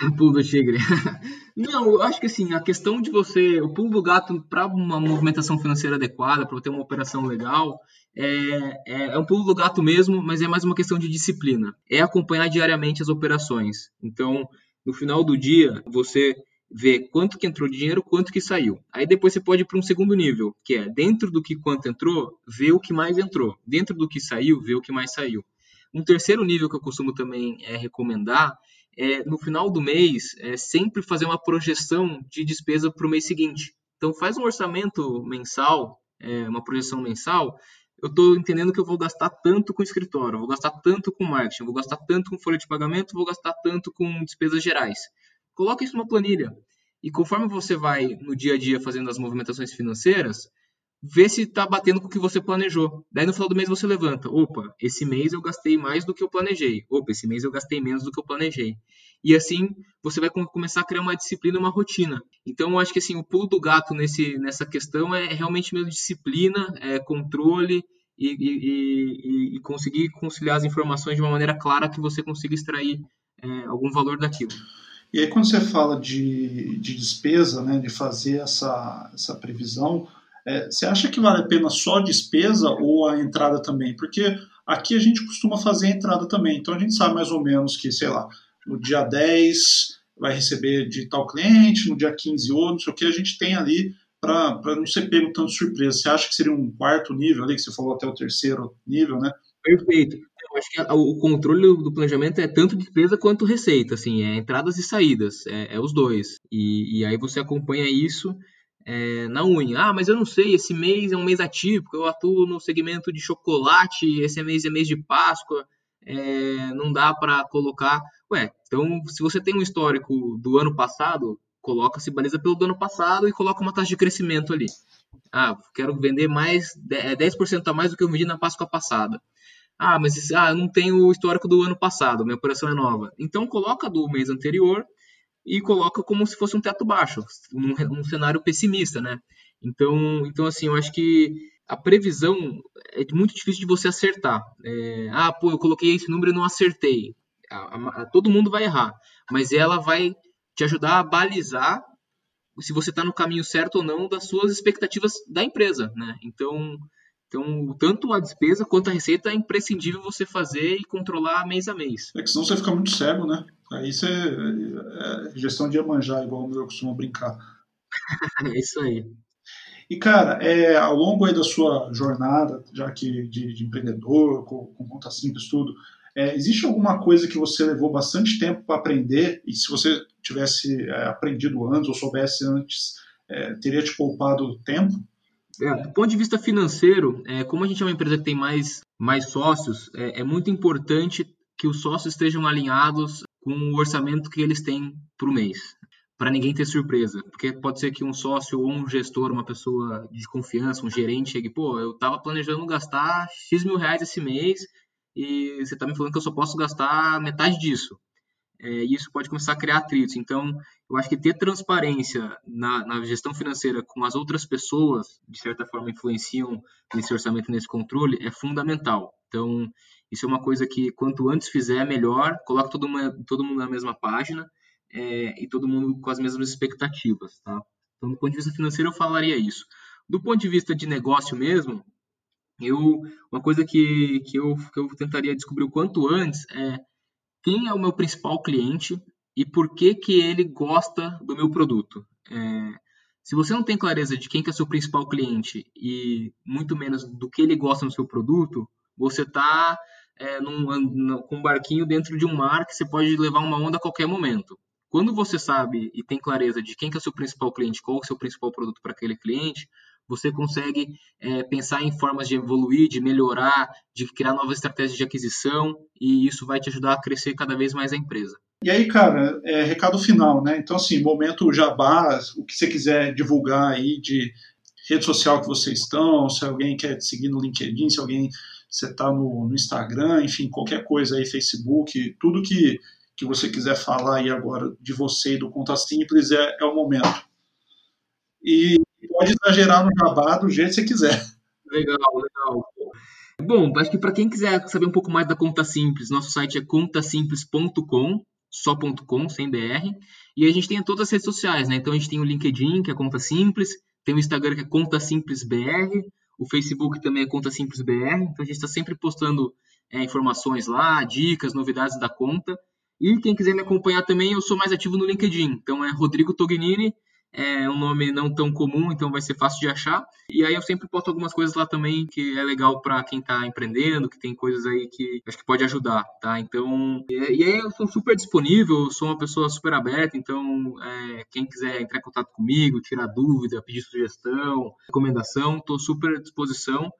Pulo 0.16 0.32
do 0.32 0.42
tigre. 0.42 0.78
Não, 1.56 1.84
eu 1.86 2.02
acho 2.02 2.18
que 2.20 2.26
assim, 2.26 2.54
a 2.54 2.60
questão 2.60 3.00
de 3.00 3.10
você, 3.10 3.60
o 3.60 3.68
pulo 3.68 3.90
do 3.90 4.02
gato 4.02 4.40
para 4.48 4.66
uma 4.66 4.98
movimentação 4.98 5.58
financeira 5.58 5.96
adequada, 5.96 6.46
para 6.46 6.60
ter 6.60 6.70
uma 6.70 6.80
operação 6.80 7.26
legal, 7.26 7.78
é, 8.16 8.26
é, 8.86 9.02
é, 9.12 9.18
um 9.18 9.24
pulo 9.24 9.44
do 9.44 9.54
gato 9.54 9.82
mesmo, 9.82 10.22
mas 10.22 10.40
é 10.40 10.48
mais 10.48 10.64
uma 10.64 10.74
questão 10.74 10.98
de 10.98 11.08
disciplina. 11.08 11.74
É 11.90 12.00
acompanhar 12.00 12.48
diariamente 12.48 13.02
as 13.02 13.08
operações. 13.08 13.90
Então, 14.02 14.48
no 14.84 14.92
final 14.92 15.22
do 15.22 15.36
dia, 15.36 15.82
você 15.86 16.34
ver 16.70 17.08
quanto 17.10 17.36
que 17.36 17.46
entrou 17.46 17.68
de 17.68 17.76
dinheiro, 17.76 18.02
quanto 18.02 18.32
que 18.32 18.40
saiu. 18.40 18.78
Aí 18.92 19.04
depois 19.04 19.32
você 19.32 19.40
pode 19.40 19.62
ir 19.62 19.64
para 19.64 19.78
um 19.78 19.82
segundo 19.82 20.14
nível, 20.14 20.54
que 20.64 20.74
é 20.74 20.88
dentro 20.88 21.30
do 21.30 21.42
que 21.42 21.56
quanto 21.56 21.88
entrou, 21.88 22.38
ver 22.46 22.72
o 22.72 22.80
que 22.80 22.92
mais 22.92 23.18
entrou. 23.18 23.56
Dentro 23.66 23.94
do 23.94 24.08
que 24.08 24.20
saiu, 24.20 24.60
ver 24.60 24.76
o 24.76 24.80
que 24.80 24.92
mais 24.92 25.12
saiu. 25.12 25.44
Um 25.92 26.04
terceiro 26.04 26.44
nível 26.44 26.68
que 26.68 26.76
eu 26.76 26.80
costumo 26.80 27.12
também 27.12 27.58
é, 27.64 27.76
recomendar 27.76 28.56
é 28.96 29.24
no 29.24 29.38
final 29.38 29.70
do 29.70 29.80
mês 29.80 30.34
é 30.38 30.56
sempre 30.56 31.02
fazer 31.02 31.24
uma 31.24 31.42
projeção 31.42 32.20
de 32.28 32.44
despesa 32.44 32.90
para 32.90 33.06
o 33.06 33.10
mês 33.10 33.26
seguinte. 33.26 33.74
Então 33.96 34.14
faz 34.14 34.36
um 34.36 34.42
orçamento 34.42 35.22
mensal, 35.24 36.00
é, 36.18 36.48
uma 36.48 36.62
projeção 36.64 37.00
mensal. 37.00 37.58
Eu 38.02 38.08
estou 38.08 38.34
entendendo 38.34 38.72
que 38.72 38.80
eu 38.80 38.84
vou 38.84 38.96
gastar 38.96 39.28
tanto 39.28 39.74
com 39.74 39.82
escritório, 39.82 40.38
vou 40.38 40.48
gastar 40.48 40.70
tanto 40.70 41.12
com 41.12 41.24
marketing, 41.24 41.64
vou 41.64 41.74
gastar 41.74 41.98
tanto 41.98 42.30
com 42.30 42.38
folha 42.38 42.56
de 42.56 42.66
pagamento, 42.66 43.12
vou 43.12 43.26
gastar 43.26 43.52
tanto 43.62 43.92
com 43.92 44.24
despesas 44.24 44.62
gerais. 44.62 44.98
Coloque 45.54 45.84
isso 45.84 45.96
numa 45.96 46.08
planilha. 46.08 46.50
E 47.02 47.10
conforme 47.10 47.46
você 47.48 47.76
vai 47.76 48.08
no 48.20 48.34
dia 48.34 48.54
a 48.54 48.58
dia 48.58 48.80
fazendo 48.80 49.10
as 49.10 49.18
movimentações 49.18 49.72
financeiras, 49.72 50.48
vê 51.02 51.28
se 51.28 51.42
está 51.42 51.66
batendo 51.66 52.00
com 52.00 52.06
o 52.06 52.10
que 52.10 52.18
você 52.18 52.40
planejou. 52.40 53.04
Daí 53.10 53.26
no 53.26 53.32
final 53.32 53.48
do 53.48 53.56
mês 53.56 53.68
você 53.68 53.86
levanta, 53.86 54.28
opa, 54.28 54.74
esse 54.80 55.04
mês 55.04 55.32
eu 55.32 55.40
gastei 55.40 55.76
mais 55.76 56.04
do 56.04 56.12
que 56.12 56.22
eu 56.22 56.28
planejei. 56.28 56.84
Opa, 56.90 57.10
esse 57.12 57.26
mês 57.26 57.44
eu 57.44 57.50
gastei 57.50 57.80
menos 57.80 58.04
do 58.04 58.10
que 58.10 58.20
eu 58.20 58.24
planejei. 58.24 58.76
E 59.22 59.34
assim 59.34 59.70
você 60.02 60.20
vai 60.20 60.30
começar 60.30 60.80
a 60.80 60.84
criar 60.84 61.02
uma 61.02 61.16
disciplina, 61.16 61.58
uma 61.58 61.70
rotina. 61.70 62.22
Então 62.46 62.72
eu 62.72 62.78
acho 62.78 62.92
que 62.92 62.98
assim 62.98 63.16
o 63.16 63.24
pulo 63.24 63.46
do 63.46 63.60
gato 63.60 63.94
nesse, 63.94 64.38
nessa 64.38 64.66
questão 64.66 65.14
é 65.14 65.32
realmente 65.32 65.74
mesmo 65.74 65.88
disciplina, 65.88 66.74
é 66.80 66.98
controle 66.98 67.82
e, 68.18 68.28
e, 68.28 69.54
e, 69.54 69.56
e 69.56 69.60
conseguir 69.60 70.10
conciliar 70.10 70.56
as 70.56 70.64
informações 70.64 71.16
de 71.16 71.22
uma 71.22 71.30
maneira 71.30 71.58
clara 71.58 71.88
que 71.88 72.00
você 72.00 72.22
consiga 72.22 72.54
extrair 72.54 73.00
é, 73.42 73.64
algum 73.66 73.90
valor 73.90 74.18
daquilo. 74.18 74.52
E 75.12 75.18
aí 75.18 75.26
quando 75.26 75.48
você 75.48 75.60
fala 75.60 75.98
de, 75.98 76.78
de 76.78 76.94
despesa, 76.94 77.62
né, 77.62 77.78
de 77.78 77.88
fazer 77.88 78.38
essa, 78.38 79.10
essa 79.12 79.34
previsão, 79.34 80.06
é, 80.46 80.66
você 80.66 80.86
acha 80.86 81.08
que 81.08 81.20
vale 81.20 81.42
a 81.42 81.46
pena 81.46 81.68
só 81.70 81.96
a 81.96 82.02
despesa 82.02 82.68
ou 82.70 83.08
a 83.08 83.20
entrada 83.20 83.62
também? 83.62 83.94
Porque 83.96 84.36
aqui 84.66 84.94
a 84.94 84.98
gente 84.98 85.24
costuma 85.26 85.58
fazer 85.58 85.88
a 85.88 85.90
entrada 85.90 86.28
também, 86.28 86.58
então 86.58 86.74
a 86.74 86.78
gente 86.78 86.94
sabe 86.94 87.14
mais 87.14 87.30
ou 87.30 87.42
menos 87.42 87.76
que, 87.76 87.90
sei 87.90 88.08
lá, 88.08 88.28
no 88.66 88.80
dia 88.80 89.02
10 89.04 90.00
vai 90.18 90.34
receber 90.34 90.88
de 90.88 91.08
tal 91.08 91.26
cliente, 91.26 91.88
no 91.88 91.96
dia 91.96 92.14
15 92.14 92.52
outro, 92.52 92.72
não 92.72 92.78
sei 92.78 92.92
o 92.92 92.96
que, 92.96 93.04
a 93.06 93.10
gente 93.10 93.38
tem 93.38 93.54
ali 93.54 93.94
para 94.20 94.76
não 94.76 94.86
ser 94.86 95.08
pego 95.08 95.32
tanto 95.32 95.50
surpresa. 95.50 95.98
Você 95.98 96.08
acha 96.08 96.28
que 96.28 96.34
seria 96.34 96.52
um 96.52 96.70
quarto 96.70 97.14
nível 97.14 97.44
ali, 97.44 97.54
que 97.54 97.62
você 97.62 97.72
falou 97.72 97.94
até 97.94 98.06
o 98.06 98.14
terceiro 98.14 98.74
nível, 98.86 99.18
né? 99.18 99.32
Perfeito 99.62 100.18
eu 100.50 100.58
acho 100.58 100.70
que 100.70 100.82
o 100.92 101.16
controle 101.18 101.62
do 101.62 101.92
planejamento 101.92 102.40
é 102.40 102.48
tanto 102.48 102.76
despesa 102.76 103.16
quanto 103.16 103.44
receita, 103.44 103.94
assim, 103.94 104.22
é 104.22 104.36
entradas 104.36 104.78
e 104.78 104.82
saídas, 104.82 105.46
é, 105.46 105.74
é 105.74 105.80
os 105.80 105.92
dois. 105.92 106.36
E, 106.50 106.98
e, 106.98 107.04
aí 107.04 107.16
você 107.16 107.38
acompanha 107.38 107.88
isso 107.88 108.34
é, 108.84 109.28
na 109.28 109.44
unha. 109.44 109.78
Ah, 109.78 109.92
mas 109.92 110.08
eu 110.08 110.16
não 110.16 110.24
sei, 110.24 110.54
esse 110.54 110.74
mês 110.74 111.12
é 111.12 111.16
um 111.16 111.24
mês 111.24 111.40
atípico, 111.40 111.96
eu 111.96 112.06
atuo 112.06 112.46
no 112.46 112.60
segmento 112.60 113.12
de 113.12 113.20
chocolate, 113.20 114.20
esse 114.20 114.42
mês 114.42 114.64
é 114.64 114.70
mês 114.70 114.88
de 114.88 114.96
Páscoa, 114.96 115.66
é, 116.04 116.72
não 116.74 116.92
dá 116.92 117.14
para 117.14 117.44
colocar. 117.44 118.00
Ué, 118.32 118.50
então 118.66 119.02
se 119.06 119.22
você 119.22 119.40
tem 119.40 119.54
um 119.54 119.62
histórico 119.62 120.38
do 120.40 120.58
ano 120.58 120.74
passado, 120.74 121.38
coloca, 121.60 122.00
se 122.00 122.10
baliza 122.10 122.38
pelo 122.38 122.54
do 122.54 122.64
ano 122.64 122.78
passado 122.78 123.28
e 123.28 123.32
coloca 123.32 123.62
uma 123.62 123.72
taxa 123.72 123.88
de 123.88 123.96
crescimento 123.96 124.52
ali. 124.52 124.66
Ah, 125.32 125.56
quero 125.74 125.98
vender 125.98 126.28
mais 126.28 126.74
10% 126.76 127.68
a 127.68 127.72
mais 127.72 127.90
do 127.90 127.96
que 127.96 128.04
eu 128.04 128.10
vendi 128.10 128.24
na 128.24 128.38
Páscoa 128.38 128.66
passada. 128.66 129.20
Ah, 129.78 129.98
mas 129.98 130.30
ah, 130.32 130.50
eu 130.50 130.56
não 130.56 130.68
tenho 130.68 131.06
o 131.06 131.12
histórico 131.12 131.48
do 131.48 131.62
ano 131.62 131.76
passado, 131.78 132.24
minha 132.24 132.36
operação 132.36 132.68
é 132.68 132.74
nova. 132.74 133.12
Então 133.18 133.46
coloca 133.46 133.88
do 133.88 134.08
mês 134.08 134.28
anterior 134.28 134.84
e 135.50 135.60
coloca 135.60 136.00
como 136.00 136.24
se 136.24 136.36
fosse 136.36 136.56
um 136.56 136.60
teto 136.60 136.84
baixo, 136.84 137.24
um, 137.52 137.74
um 137.98 138.04
cenário 138.04 138.40
pessimista, 138.40 139.00
né? 139.00 139.18
Então, 139.60 140.24
então 140.24 140.46
assim, 140.46 140.66
eu 140.66 140.76
acho 140.76 140.92
que 140.92 141.34
a 141.66 141.76
previsão 141.76 142.62
é 142.92 143.04
muito 143.12 143.34
difícil 143.34 143.62
de 143.62 143.66
você 143.66 143.88
acertar. 143.88 144.40
É, 144.64 145.08
ah, 145.12 145.32
pô, 145.32 145.50
eu 145.50 145.58
coloquei 145.58 145.96
esse 145.96 146.08
número 146.08 146.30
e 146.30 146.34
não 146.34 146.44
acertei. 146.44 147.16
A, 147.50 147.56
a, 147.56 148.02
a, 148.02 148.06
todo 148.06 148.30
mundo 148.30 148.48
vai 148.48 148.62
errar, 148.62 148.94
mas 149.28 149.50
ela 149.50 149.78
vai 149.78 150.14
te 150.54 150.62
ajudar 150.62 151.00
a 151.00 151.02
balizar 151.02 151.82
se 152.60 152.72
você 152.72 152.90
está 152.90 153.02
no 153.02 153.12
caminho 153.12 153.42
certo 153.42 153.76
ou 153.76 153.82
não 153.82 154.08
das 154.08 154.28
suas 154.28 154.52
expectativas 154.52 155.14
da 155.28 155.42
empresa, 155.42 155.92
né? 155.96 156.16
Então, 156.22 156.78
então, 157.30 157.76
tanto 157.78 158.12
a 158.12 158.18
despesa 158.18 158.64
quanto 158.64 158.90
a 158.90 158.92
receita 158.92 159.30
é 159.30 159.34
imprescindível 159.34 160.02
você 160.02 160.26
fazer 160.26 160.74
e 160.74 160.84
controlar 160.84 161.46
mês 161.46 161.68
a 161.68 161.74
mês. 161.74 162.10
É 162.16 162.22
que 162.22 162.28
senão 162.28 162.44
você 162.44 162.56
fica 162.56 162.74
muito 162.74 162.90
cego, 162.90 163.24
né? 163.24 163.46
Aí 163.72 163.92
você. 163.92 164.08
É, 164.08 165.28
é 165.28 165.38
gestão 165.38 165.70
de 165.70 165.78
Iemanjá, 165.78 166.24
igual 166.24 166.50
eu 166.52 166.64
costumo 166.64 166.92
brincar. 166.92 167.38
é 168.44 168.58
isso 168.58 168.80
aí. 168.80 169.06
E, 169.88 169.96
cara, 169.96 170.42
é, 170.42 170.76
ao 170.76 170.96
longo 170.96 171.24
aí 171.24 171.32
da 171.32 171.44
sua 171.44 171.90
jornada, 171.92 172.64
já 172.74 172.90
que 172.90 173.28
de, 173.28 173.54
de 173.54 173.64
empreendedor, 173.64 174.44
com, 174.44 174.66
com 174.66 174.88
conta 174.88 175.08
simples, 175.10 175.48
tudo, 175.48 175.72
é, 176.16 176.34
existe 176.34 176.66
alguma 176.66 176.98
coisa 176.98 177.28
que 177.28 177.38
você 177.38 177.64
levou 177.64 177.92
bastante 177.92 178.40
tempo 178.40 178.64
para 178.64 178.76
aprender 178.76 179.40
e 179.46 179.54
se 179.54 179.70
você 179.70 180.04
tivesse 180.20 180.82
é, 180.88 181.04
aprendido 181.04 181.64
antes 181.72 181.88
ou 181.88 181.94
soubesse 181.94 182.44
antes, 182.44 182.94
é, 183.28 183.54
teria 183.54 183.82
te 183.82 183.96
poupado 183.96 184.58
tempo? 184.64 184.92
É, 185.62 185.82
do 185.82 185.92
ponto 185.92 186.08
de 186.08 186.16
vista 186.16 186.38
financeiro, 186.38 187.22
é, 187.26 187.44
como 187.44 187.64
a 187.64 187.66
gente 187.66 187.82
é 187.82 187.86
uma 187.86 187.92
empresa 187.92 188.16
que 188.16 188.24
tem 188.24 188.34
mais, 188.34 188.80
mais 188.98 189.30
sócios, 189.30 189.90
é, 189.94 190.20
é 190.20 190.24
muito 190.24 190.50
importante 190.50 191.26
que 191.58 191.68
os 191.68 191.82
sócios 191.82 192.14
estejam 192.14 192.46
alinhados 192.46 193.22
com 193.42 193.52
o 193.52 193.76
orçamento 193.76 194.30
que 194.30 194.40
eles 194.40 194.62
têm 194.62 194.94
para 195.18 195.28
o 195.28 195.32
mês, 195.32 195.76
para 196.16 196.30
ninguém 196.30 196.54
ter 196.54 196.64
surpresa. 196.64 197.22
Porque 197.30 197.52
pode 197.52 197.80
ser 197.80 197.90
que 197.90 198.02
um 198.02 198.12
sócio 198.12 198.60
ou 198.60 198.70
um 198.70 198.88
gestor, 198.88 199.30
uma 199.30 199.44
pessoa 199.44 200.08
de 200.10 200.26
confiança, 200.26 200.84
um 200.84 200.90
gerente, 200.90 201.32
chegue, 201.32 201.50
pô, 201.50 201.78
eu 201.78 201.92
estava 201.92 202.18
planejando 202.18 202.64
gastar 202.66 203.28
X 203.48 203.64
mil 203.64 203.76
reais 203.76 204.00
esse 204.00 204.20
mês 204.20 204.60
e 205.14 205.56
você 205.58 205.74
está 205.74 205.86
me 205.86 205.94
falando 205.94 206.12
que 206.12 206.18
eu 206.18 206.22
só 206.22 206.30
posso 206.30 206.56
gastar 206.56 207.20
metade 207.20 207.58
disso 207.58 207.98
é, 208.62 208.84
e 208.84 208.94
isso 208.94 209.10
pode 209.10 209.28
começar 209.28 209.52
a 209.52 209.56
criar 209.56 209.78
atritos. 209.78 210.16
Então, 210.16 210.56
eu 210.88 210.96
acho 210.96 211.08
que 211.08 211.16
ter 211.16 211.34
transparência 211.34 212.36
na, 212.46 212.86
na, 212.86 213.04
gestão 213.04 213.32
financeira 213.32 213.82
com 213.82 214.04
as 214.04 214.14
outras 214.14 214.44
pessoas, 214.44 215.20
de 215.28 215.38
certa 215.40 215.66
forma, 215.66 215.90
influenciam 215.90 216.62
nesse 216.94 217.12
orçamento, 217.12 217.50
nesse 217.50 217.66
controle, 217.66 218.18
é 218.20 218.30
fundamental. 218.30 219.14
Então, 219.28 219.66
isso 220.12 220.26
é 220.26 220.28
uma 220.28 220.42
coisa 220.42 220.66
que 220.66 220.92
quanto 220.92 221.30
antes 221.30 221.48
fizer, 221.48 221.86
melhor. 221.86 222.36
Coloca 222.46 222.68
todo, 222.68 222.84
uma, 222.84 223.10
todo 223.26 223.44
mundo 223.44 223.58
na 223.58 223.68
mesma 223.68 223.94
página 223.94 224.50
é, 224.92 225.42
e 225.42 225.48
todo 225.48 225.68
mundo 225.68 225.98
com 225.98 226.10
as 226.10 226.18
mesmas 226.18 226.50
expectativas, 226.50 227.40
tá? 227.40 227.62
Então, 227.96 228.10
do 228.10 228.18
ponto 228.18 228.30
de 228.30 228.36
vista 228.36 228.52
financeiro, 228.52 228.90
eu 228.90 228.94
falaria 228.94 229.36
isso. 229.36 229.64
Do 230.08 230.20
ponto 230.20 230.38
de 230.38 230.48
vista 230.48 230.74
de 230.74 230.86
negócio 230.86 231.36
mesmo, 231.36 231.84
eu, 232.60 233.02
uma 233.32 233.40
coisa 233.40 233.64
que, 233.64 234.20
que, 234.26 234.38
eu, 234.38 234.56
que 234.72 234.80
eu 234.80 234.88
tentaria 234.96 235.34
descobrir 235.34 235.64
o 235.64 235.70
quanto 235.70 236.08
antes 236.08 236.44
é 236.50 236.78
quem 237.42 237.68
é 237.68 237.74
o 237.74 237.78
meu 237.78 237.92
principal 237.92 238.42
cliente 238.42 239.00
e 239.36 239.44
por 239.44 239.74
que, 239.74 239.94
que 239.94 240.20
ele 240.20 240.44
gosta 240.44 241.18
do 241.22 241.34
meu 241.34 241.50
produto. 241.50 242.04
É, 242.30 242.74
se 243.22 243.34
você 243.34 243.52
não 243.52 243.62
tem 243.62 243.76
clareza 243.76 244.16
de 244.16 244.28
quem 244.28 244.42
que 244.42 244.50
é 244.50 244.52
seu 244.52 244.66
principal 244.66 245.08
cliente 245.08 245.64
e 245.76 246.32
muito 246.44 246.76
menos 246.76 247.08
do 247.08 247.30
que 247.30 247.42
ele 247.42 247.56
gosta 247.56 247.84
no 247.84 247.92
seu 247.92 248.06
produto, 248.06 248.68
você 248.96 249.22
está 249.22 249.78
é, 250.18 250.38
com 250.38 251.36
um 251.36 251.42
barquinho 251.42 251.86
dentro 251.86 252.18
de 252.18 252.26
um 252.26 252.34
mar 252.34 252.66
que 252.66 252.74
você 252.74 252.88
pode 252.88 253.16
levar 253.16 253.40
uma 253.40 253.56
onda 253.56 253.78
a 253.78 253.80
qualquer 253.80 254.06
momento. 254.06 254.58
Quando 254.88 255.14
você 255.14 255.38
sabe 255.38 255.90
e 255.94 256.02
tem 256.02 256.18
clareza 256.18 256.60
de 256.60 256.74
quem 256.74 256.90
que 256.90 256.96
é 256.96 257.00
seu 257.00 257.12
principal 257.12 257.52
cliente, 257.52 257.80
qual 257.80 257.98
é 257.98 258.00
o 258.00 258.04
seu 258.04 258.18
principal 258.18 258.50
produto 258.50 258.80
para 258.82 258.92
aquele 258.92 259.16
cliente, 259.16 259.68
você 260.10 260.32
consegue 260.32 260.88
é, 261.20 261.44
pensar 261.44 261.82
em 261.82 261.96
formas 261.96 262.26
de 262.26 262.34
evoluir, 262.34 262.88
de 262.88 263.00
melhorar, 263.00 263.70
de 263.94 264.06
criar 264.12 264.34
novas 264.34 264.56
estratégias 264.56 264.98
de 264.98 265.04
aquisição 265.04 265.76
e 266.00 266.26
isso 266.26 266.44
vai 266.44 266.58
te 266.58 266.68
ajudar 266.68 266.94
a 266.94 267.00
crescer 267.00 267.34
cada 267.34 267.56
vez 267.56 267.72
mais 267.72 267.92
a 267.92 267.96
empresa. 267.96 268.36
E 268.64 268.70
aí, 268.70 268.88
cara, 268.88 269.40
é, 269.44 269.62
recado 269.62 269.98
final, 269.98 270.42
né? 270.42 270.58
Então, 270.58 270.76
assim, 270.76 271.00
momento 271.00 271.52
jabá, 271.52 272.18
o 272.36 272.44
que 272.44 272.54
você 272.54 272.66
quiser 272.66 273.14
divulgar 273.14 273.72
aí 273.72 274.00
de 274.00 274.32
rede 274.88 275.04
social 275.04 275.40
que 275.40 275.46
vocês 275.46 275.78
estão, 275.78 276.28
se 276.28 276.44
alguém 276.44 276.76
quer 276.76 276.96
te 276.96 277.04
seguir 277.04 277.28
no 277.28 277.40
LinkedIn, 277.40 277.88
se 277.88 278.00
alguém 278.00 278.28
você 278.68 278.86
está 278.86 279.12
no, 279.12 279.48
no, 279.48 279.54
Instagram, 279.54 280.24
enfim, 280.24 280.50
qualquer 280.50 280.84
coisa 280.84 281.16
aí, 281.16 281.24
Facebook, 281.24 282.16
tudo 282.20 282.42
que, 282.42 282.78
que 283.16 283.24
você 283.24 283.48
quiser 283.48 283.76
falar 283.76 284.18
aí 284.18 284.30
agora 284.30 284.74
de 284.80 284.92
você 284.92 285.34
e 285.34 285.38
do 285.38 285.50
Conta 285.50 285.76
Simples 285.76 286.32
é, 286.32 286.56
é 286.60 286.64
o 286.64 286.74
momento. 286.74 287.24
E 288.42 288.80
pode 289.20 289.34
exagerar 289.44 289.84
no 289.84 289.90
jabá 289.98 290.38
do 290.38 290.48
jeito 290.48 290.70
que 290.70 290.74
você 290.74 290.84
quiser. 290.84 291.22
Legal, 291.70 291.96
legal. 292.14 292.64
Bom, 293.42 293.78
acho 293.78 293.90
que 293.90 293.98
para 293.98 294.12
quem 294.12 294.28
quiser 294.28 294.66
saber 294.68 294.86
um 294.86 294.92
pouco 294.92 295.10
mais 295.10 295.26
da 295.28 295.36
Conta 295.36 295.62
Simples, 295.62 296.10
nosso 296.10 296.30
site 296.30 296.58
é 296.58 296.64
contasimples.com, 296.64 298.22
só.com, 298.50 299.28
sem 299.28 299.50
BR. 299.50 299.92
E 300.36 300.46
a 300.46 300.52
gente 300.52 300.68
tem 300.68 300.82
todas 300.82 301.02
as 301.02 301.10
redes 301.10 301.24
sociais, 301.24 301.68
né? 301.68 301.76
Então 301.76 301.92
a 301.92 301.96
gente 301.96 302.08
tem 302.08 302.20
o 302.20 302.24
LinkedIn, 302.24 302.82
que 302.82 302.90
é 302.90 302.94
Conta 302.94 303.18
Simples, 303.18 303.70
tem 304.04 304.14
o 304.14 304.18
Instagram, 304.18 304.54
que 304.54 304.62
é 304.62 304.68
Conta 304.68 304.98
Simples 304.98 305.44
BR, 305.44 306.00
o 306.38 306.48
Facebook 306.48 307.00
também 307.00 307.22
é 307.22 307.26
Conta 307.26 307.50
Simples 307.50 307.82
BR. 307.82 308.22
Então 308.22 308.42
a 308.42 308.44
gente 308.44 308.56
está 308.56 308.68
sempre 308.68 308.94
postando 308.96 309.52
é, 309.92 310.02
informações 310.02 310.66
lá, 310.66 311.04
dicas, 311.04 311.54
novidades 311.54 311.98
da 311.98 312.08
conta. 312.08 312.58
E 313.00 313.16
quem 313.18 313.34
quiser 313.34 313.54
me 313.54 313.62
acompanhar 313.62 314.02
também, 314.02 314.32
eu 314.32 314.40
sou 314.40 314.56
mais 314.56 314.72
ativo 314.72 314.96
no 314.96 315.06
LinkedIn. 315.06 315.60
Então 315.62 315.84
é 315.84 315.90
Rodrigo 315.90 316.34
Tognini 316.34 316.94
é 317.32 317.68
um 317.68 317.78
nome 317.78 318.10
não 318.10 318.32
tão 318.32 318.52
comum, 318.52 318.90
então 318.90 319.10
vai 319.10 319.20
ser 319.20 319.36
fácil 319.36 319.60
de 319.60 319.68
achar. 319.68 320.04
E 320.28 320.44
aí 320.44 320.54
eu 320.54 320.62
sempre 320.62 320.88
posto 320.88 321.08
algumas 321.08 321.32
coisas 321.32 321.54
lá 321.54 321.64
também 321.64 322.06
que 322.06 322.38
é 322.38 322.42
legal 322.42 322.80
para 322.80 323.02
quem 323.04 323.20
está 323.20 323.46
empreendendo, 323.46 324.08
que 324.08 324.18
tem 324.18 324.34
coisas 324.34 324.66
aí 324.66 324.88
que 324.88 325.22
acho 325.26 325.38
que 325.38 325.44
pode 325.44 325.64
ajudar, 325.64 326.04
tá? 326.20 326.40
Então, 326.40 327.04
e 327.08 327.44
aí 327.44 327.58
eu 327.58 327.70
sou 327.70 327.86
super 327.86 328.16
disponível, 328.16 328.90
sou 328.90 329.08
uma 329.08 329.18
pessoa 329.18 329.48
super 329.48 329.74
aberta, 329.74 330.16
então 330.16 330.74
é, 330.82 331.24
quem 331.30 331.46
quiser 331.46 331.80
entrar 331.80 331.98
em 331.98 332.02
contato 332.02 332.32
comigo, 332.32 332.80
tirar 332.80 333.06
dúvida, 333.06 333.62
pedir 333.62 333.82
sugestão, 333.82 334.74
recomendação, 334.86 335.58
estou 335.58 335.78
super 335.78 336.16
à 336.16 336.20
disposição. 336.20 336.90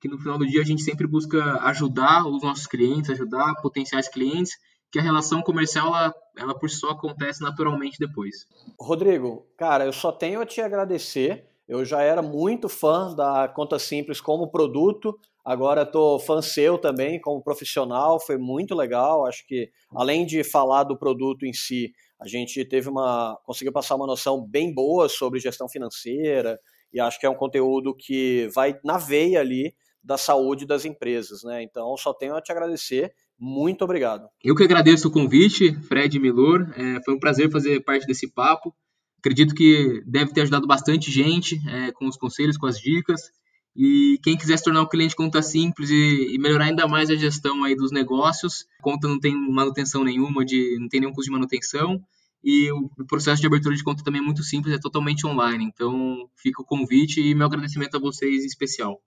Que 0.00 0.08
no 0.08 0.18
final 0.18 0.36
do 0.36 0.46
dia 0.46 0.60
a 0.60 0.64
gente 0.64 0.82
sempre 0.82 1.06
busca 1.06 1.60
ajudar 1.62 2.26
os 2.26 2.42
nossos 2.42 2.66
clientes, 2.66 3.08
ajudar 3.08 3.54
potenciais 3.62 4.06
clientes 4.06 4.52
que 4.90 4.98
a 4.98 5.02
relação 5.02 5.42
comercial, 5.42 5.88
ela, 5.88 6.14
ela 6.36 6.58
por 6.58 6.70
si 6.70 6.76
só 6.76 6.90
acontece 6.90 7.42
naturalmente 7.42 7.98
depois. 7.98 8.46
Rodrigo, 8.80 9.46
cara, 9.56 9.84
eu 9.84 9.92
só 9.92 10.10
tenho 10.10 10.40
a 10.40 10.46
te 10.46 10.60
agradecer. 10.60 11.46
Eu 11.66 11.84
já 11.84 12.00
era 12.00 12.22
muito 12.22 12.68
fã 12.68 13.14
da 13.14 13.46
Conta 13.46 13.78
Simples 13.78 14.22
como 14.22 14.50
produto, 14.50 15.18
agora 15.44 15.82
estou 15.82 16.18
fã 16.18 16.40
seu 16.40 16.78
também 16.78 17.20
como 17.20 17.42
profissional, 17.42 18.18
foi 18.18 18.38
muito 18.38 18.74
legal. 18.74 19.26
Acho 19.26 19.46
que 19.46 19.70
além 19.94 20.24
de 20.24 20.42
falar 20.42 20.84
do 20.84 20.98
produto 20.98 21.44
em 21.44 21.52
si, 21.52 21.92
a 22.18 22.26
gente 22.26 22.64
teve 22.64 22.88
uma 22.88 23.38
conseguiu 23.44 23.72
passar 23.72 23.96
uma 23.96 24.06
noção 24.06 24.42
bem 24.42 24.72
boa 24.72 25.10
sobre 25.10 25.38
gestão 25.38 25.68
financeira 25.68 26.58
e 26.90 26.98
acho 26.98 27.20
que 27.20 27.26
é 27.26 27.30
um 27.30 27.34
conteúdo 27.34 27.94
que 27.94 28.48
vai 28.54 28.78
na 28.82 28.96
veia 28.96 29.40
ali 29.40 29.74
da 30.02 30.16
saúde 30.16 30.64
das 30.64 30.86
empresas, 30.86 31.42
né? 31.44 31.62
Então 31.62 31.94
só 31.98 32.14
tenho 32.14 32.34
a 32.34 32.40
te 32.40 32.50
agradecer 32.50 33.12
muito 33.38 33.84
obrigado. 33.84 34.28
Eu 34.42 34.54
que 34.54 34.64
agradeço 34.64 35.08
o 35.08 35.10
convite, 35.10 35.72
Fred 35.82 36.18
Milor. 36.18 36.68
É, 36.76 37.02
foi 37.04 37.14
um 37.14 37.18
prazer 37.18 37.50
fazer 37.50 37.80
parte 37.84 38.06
desse 38.06 38.28
papo. 38.28 38.74
Acredito 39.18 39.54
que 39.54 40.02
deve 40.06 40.32
ter 40.32 40.42
ajudado 40.42 40.66
bastante 40.66 41.10
gente 41.10 41.60
é, 41.68 41.92
com 41.92 42.06
os 42.06 42.16
conselhos, 42.16 42.56
com 42.56 42.66
as 42.66 42.78
dicas. 42.78 43.30
E 43.76 44.18
quem 44.24 44.36
quiser 44.36 44.56
se 44.56 44.64
tornar 44.64 44.82
um 44.82 44.88
cliente 44.88 45.14
conta 45.14 45.40
simples 45.40 45.88
e, 45.90 46.34
e, 46.34 46.38
melhorar 46.38 46.64
ainda 46.64 46.88
mais 46.88 47.10
a 47.10 47.14
gestão 47.14 47.62
aí 47.62 47.76
dos 47.76 47.92
negócios, 47.92 48.66
conta 48.82 49.06
não 49.06 49.20
tem 49.20 49.32
manutenção 49.34 50.02
nenhuma, 50.02 50.44
de, 50.44 50.76
não 50.80 50.88
tem 50.88 51.00
nenhum 51.00 51.12
custo 51.12 51.30
de 51.30 51.32
manutenção. 51.32 52.02
E 52.42 52.72
o, 52.72 52.90
o 52.98 53.06
processo 53.06 53.40
de 53.40 53.46
abertura 53.46 53.76
de 53.76 53.84
conta 53.84 54.02
também 54.02 54.20
é 54.20 54.24
muito 54.24 54.42
simples, 54.42 54.74
é 54.74 54.78
totalmente 54.78 55.26
online. 55.26 55.64
Então 55.64 56.28
fica 56.36 56.60
o 56.60 56.64
convite 56.64 57.20
e 57.20 57.34
meu 57.36 57.46
agradecimento 57.46 57.96
a 57.96 58.00
vocês 58.00 58.42
em 58.42 58.46
especial. 58.46 59.00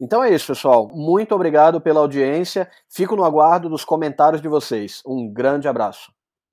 Então 0.00 0.22
é 0.22 0.32
isso, 0.34 0.46
pessoal. 0.48 0.88
Muito 0.92 1.34
obrigado 1.34 1.80
pela 1.80 2.00
audiência. 2.00 2.70
Fico 2.88 3.16
no 3.16 3.24
aguardo 3.24 3.68
dos 3.68 3.84
comentários 3.84 4.42
de 4.42 4.48
vocês. 4.48 5.02
Um 5.06 5.32
grande 5.32 5.68
abraço. 5.68 6.15